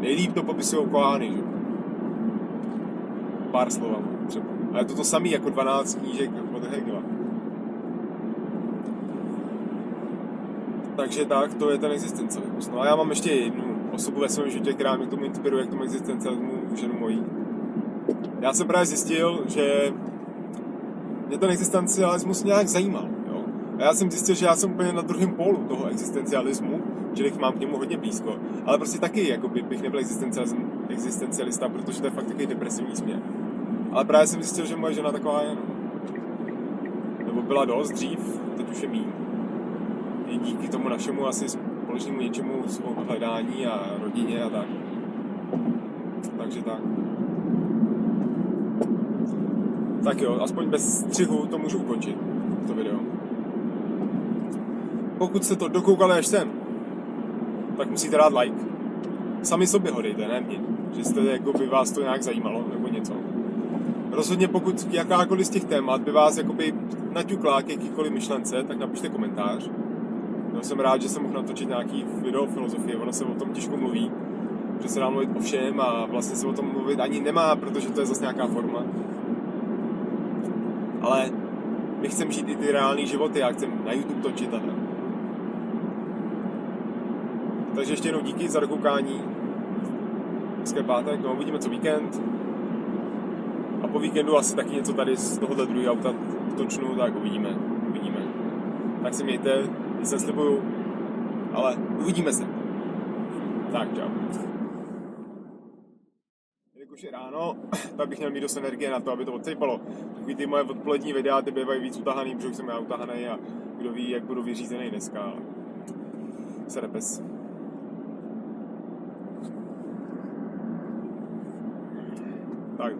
Nejlíp 0.00 0.34
to 0.34 0.42
popisují 0.42 0.88
koány, 0.88 1.30
že? 1.30 1.42
Pár 3.50 3.70
slovami 3.70 4.21
třeba. 4.72 4.78
A 4.78 4.78
je 4.78 4.84
to 4.84 4.94
to 4.94 5.04
samé 5.04 5.28
jako 5.28 5.50
12 5.50 5.94
knížek 5.94 6.30
od 6.52 6.64
Hegela. 6.64 7.02
Takže 10.96 11.24
tak, 11.24 11.54
to 11.54 11.70
je 11.70 11.78
ten 11.78 11.92
existencialismus. 11.92 12.68
No 12.68 12.80
a 12.80 12.86
já 12.86 12.96
mám 12.96 13.10
ještě 13.10 13.30
jednu 13.30 13.64
osobu 13.92 14.20
ve 14.20 14.28
svém 14.28 14.50
životě, 14.50 14.72
která 14.72 14.96
mě 14.96 15.06
k 15.06 15.10
tomu 15.10 15.24
inspiruje, 15.24 15.66
k 15.66 15.70
tomu 15.70 15.82
existencialismu, 15.82 16.50
ženu 16.74 16.94
mojí. 16.98 17.24
Já 18.40 18.52
jsem 18.52 18.66
právě 18.66 18.86
zjistil, 18.86 19.44
že 19.46 19.92
mě 21.28 21.38
ten 21.38 21.50
existencialismus 21.50 22.44
nějak 22.44 22.68
zajímal. 22.68 23.08
Jo? 23.28 23.44
A 23.78 23.82
já 23.82 23.94
jsem 23.94 24.10
zjistil, 24.10 24.34
že 24.34 24.46
já 24.46 24.56
jsem 24.56 24.72
úplně 24.72 24.92
na 24.92 25.02
druhém 25.02 25.34
pólu 25.34 25.56
toho 25.68 25.86
existencialismu, 25.86 26.80
čili 27.14 27.32
mám 27.40 27.52
k 27.52 27.60
němu 27.60 27.76
hodně 27.76 27.96
blízko. 27.96 28.36
Ale 28.66 28.78
prostě 28.78 28.98
taky 28.98 29.28
jako 29.28 29.48
by, 29.48 29.62
bych 29.62 29.82
nebyl 29.82 30.00
existencialista, 30.88 31.68
protože 31.68 32.00
to 32.00 32.06
je 32.06 32.10
fakt 32.10 32.26
takový 32.26 32.46
depresivní 32.46 32.96
směr. 32.96 33.18
Ale 33.92 34.04
právě 34.04 34.26
jsem 34.26 34.42
zjistil, 34.42 34.66
že 34.66 34.76
moje 34.76 34.94
žena 34.94 35.12
taková 35.12 35.42
je. 35.42 35.56
Nebo 37.26 37.42
byla 37.42 37.64
dost 37.64 37.90
dřív, 37.90 38.40
teď 38.56 38.70
už 38.70 38.82
je 38.82 38.88
mý. 38.88 39.06
I 40.26 40.38
díky 40.38 40.68
tomu 40.68 40.88
našemu 40.88 41.26
asi 41.26 41.48
společnému 41.48 42.20
něčemu 42.20 42.52
svou 42.66 42.94
hledání 43.06 43.66
a 43.66 43.86
rodině 44.02 44.42
a 44.42 44.50
tak. 44.50 44.66
Takže 46.38 46.62
tak. 46.62 46.80
Tak 50.04 50.20
jo, 50.20 50.38
aspoň 50.40 50.68
bez 50.68 50.98
střihu 50.98 51.46
to 51.46 51.58
můžu 51.58 51.78
ukončit, 51.78 52.16
to 52.66 52.74
video. 52.74 52.98
Pokud 55.18 55.44
jste 55.44 55.56
to 55.56 55.68
dokoukali 55.68 56.12
až 56.12 56.26
sem, 56.26 56.50
tak 57.76 57.90
musíte 57.90 58.16
dát 58.16 58.32
like. 58.32 58.56
Sami 59.42 59.66
sobě 59.66 59.92
ho 59.92 60.02
dejte, 60.02 60.28
ne 60.28 60.40
mě. 60.40 60.60
Že 60.96 61.04
jste, 61.04 61.20
jako 61.20 61.52
by 61.52 61.66
vás 61.66 61.90
to 61.90 62.00
nějak 62.00 62.22
zajímalo, 62.22 62.64
nebo 62.72 62.88
něco. 62.88 63.31
Rozhodně 64.12 64.48
pokud 64.48 64.86
jakákoliv 64.90 65.46
z 65.46 65.50
těch 65.50 65.64
témat 65.64 66.00
by 66.00 66.12
vás 66.12 66.36
jakoby 66.36 66.74
naťukla 67.12 67.62
k 67.62 67.68
jakýkoliv 67.68 68.12
myšlence, 68.12 68.62
tak 68.62 68.78
napište 68.78 69.08
komentář. 69.08 69.70
No, 70.52 70.62
jsem 70.62 70.80
rád, 70.80 71.02
že 71.02 71.08
jsem 71.08 71.22
mohl 71.22 71.34
natočit 71.34 71.68
nějaký 71.68 72.04
video 72.22 72.46
filozofie, 72.46 72.96
ono 72.96 73.12
se 73.12 73.24
o 73.24 73.34
tom 73.34 73.52
těžko 73.52 73.76
mluví, 73.76 74.10
že 74.82 74.88
se 74.88 75.00
dá 75.00 75.10
mluvit 75.10 75.30
o 75.36 75.40
všem 75.40 75.80
a 75.80 76.06
vlastně 76.06 76.36
se 76.36 76.46
o 76.46 76.52
tom 76.52 76.72
mluvit 76.72 77.00
ani 77.00 77.20
nemá, 77.20 77.56
protože 77.56 77.88
to 77.88 78.00
je 78.00 78.06
zase 78.06 78.20
nějaká 78.20 78.46
forma. 78.46 78.82
Ale 81.00 81.30
my 82.00 82.08
chceme 82.08 82.32
žít 82.32 82.48
i 82.48 82.56
ty 82.56 82.72
reální 82.72 83.06
životy, 83.06 83.38
já 83.38 83.52
chcem 83.52 83.70
na 83.84 83.92
YouTube 83.92 84.22
točit 84.22 84.54
a 84.54 84.58
tak. 84.58 84.74
Takže 87.74 87.92
ještě 87.92 88.08
jednou 88.08 88.22
díky 88.22 88.48
za 88.48 88.60
dokoukání. 88.60 89.20
Je 90.76 90.82
pátek, 90.82 91.20
no 91.22 91.34
uvidíme 91.34 91.58
co 91.58 91.70
víkend. 91.70 92.41
Po 93.92 93.98
víkendu 93.98 94.36
asi 94.36 94.56
taky 94.56 94.74
něco 94.74 94.92
tady 94.92 95.16
z 95.16 95.38
tohohle 95.38 95.66
druhého 95.66 95.92
auta 95.92 96.14
točnu, 96.56 96.96
tak 96.96 97.16
uvidíme, 97.16 97.56
uvidíme. 97.88 98.18
Tak 99.02 99.14
se 99.14 99.24
mějte, 99.24 99.68
se 100.02 100.18
slibuju, 100.18 100.62
ale 101.52 101.76
uvidíme 102.00 102.32
se. 102.32 102.44
Tak, 103.72 103.94
čau. 103.94 104.08
Jelikož 106.74 107.02
je 107.02 107.10
ráno, 107.10 107.56
tak 107.96 108.08
bych 108.08 108.18
měl 108.18 108.30
mít 108.30 108.40
dost 108.40 108.56
energie 108.56 108.90
na 108.90 109.00
to, 109.00 109.12
aby 109.12 109.24
to 109.24 109.32
odsejpalo. 109.32 109.80
Takový 110.14 110.34
ty 110.34 110.46
moje 110.46 110.62
odpolední 110.62 111.12
videa, 111.12 111.42
ty 111.42 111.50
bývají 111.50 111.80
víc 111.80 111.96
utahaný, 111.96 112.34
protože 112.34 112.54
jsem 112.54 112.68
já 112.68 112.78
utahaný 112.78 113.28
a 113.28 113.38
kdo 113.78 113.92
ví, 113.92 114.10
jak 114.10 114.24
budu 114.24 114.42
vyřízený 114.42 114.90
dneska, 114.90 115.20
ale 115.22 115.36
se 116.68 116.80
repes. 116.80 117.22
Tak. 122.76 122.94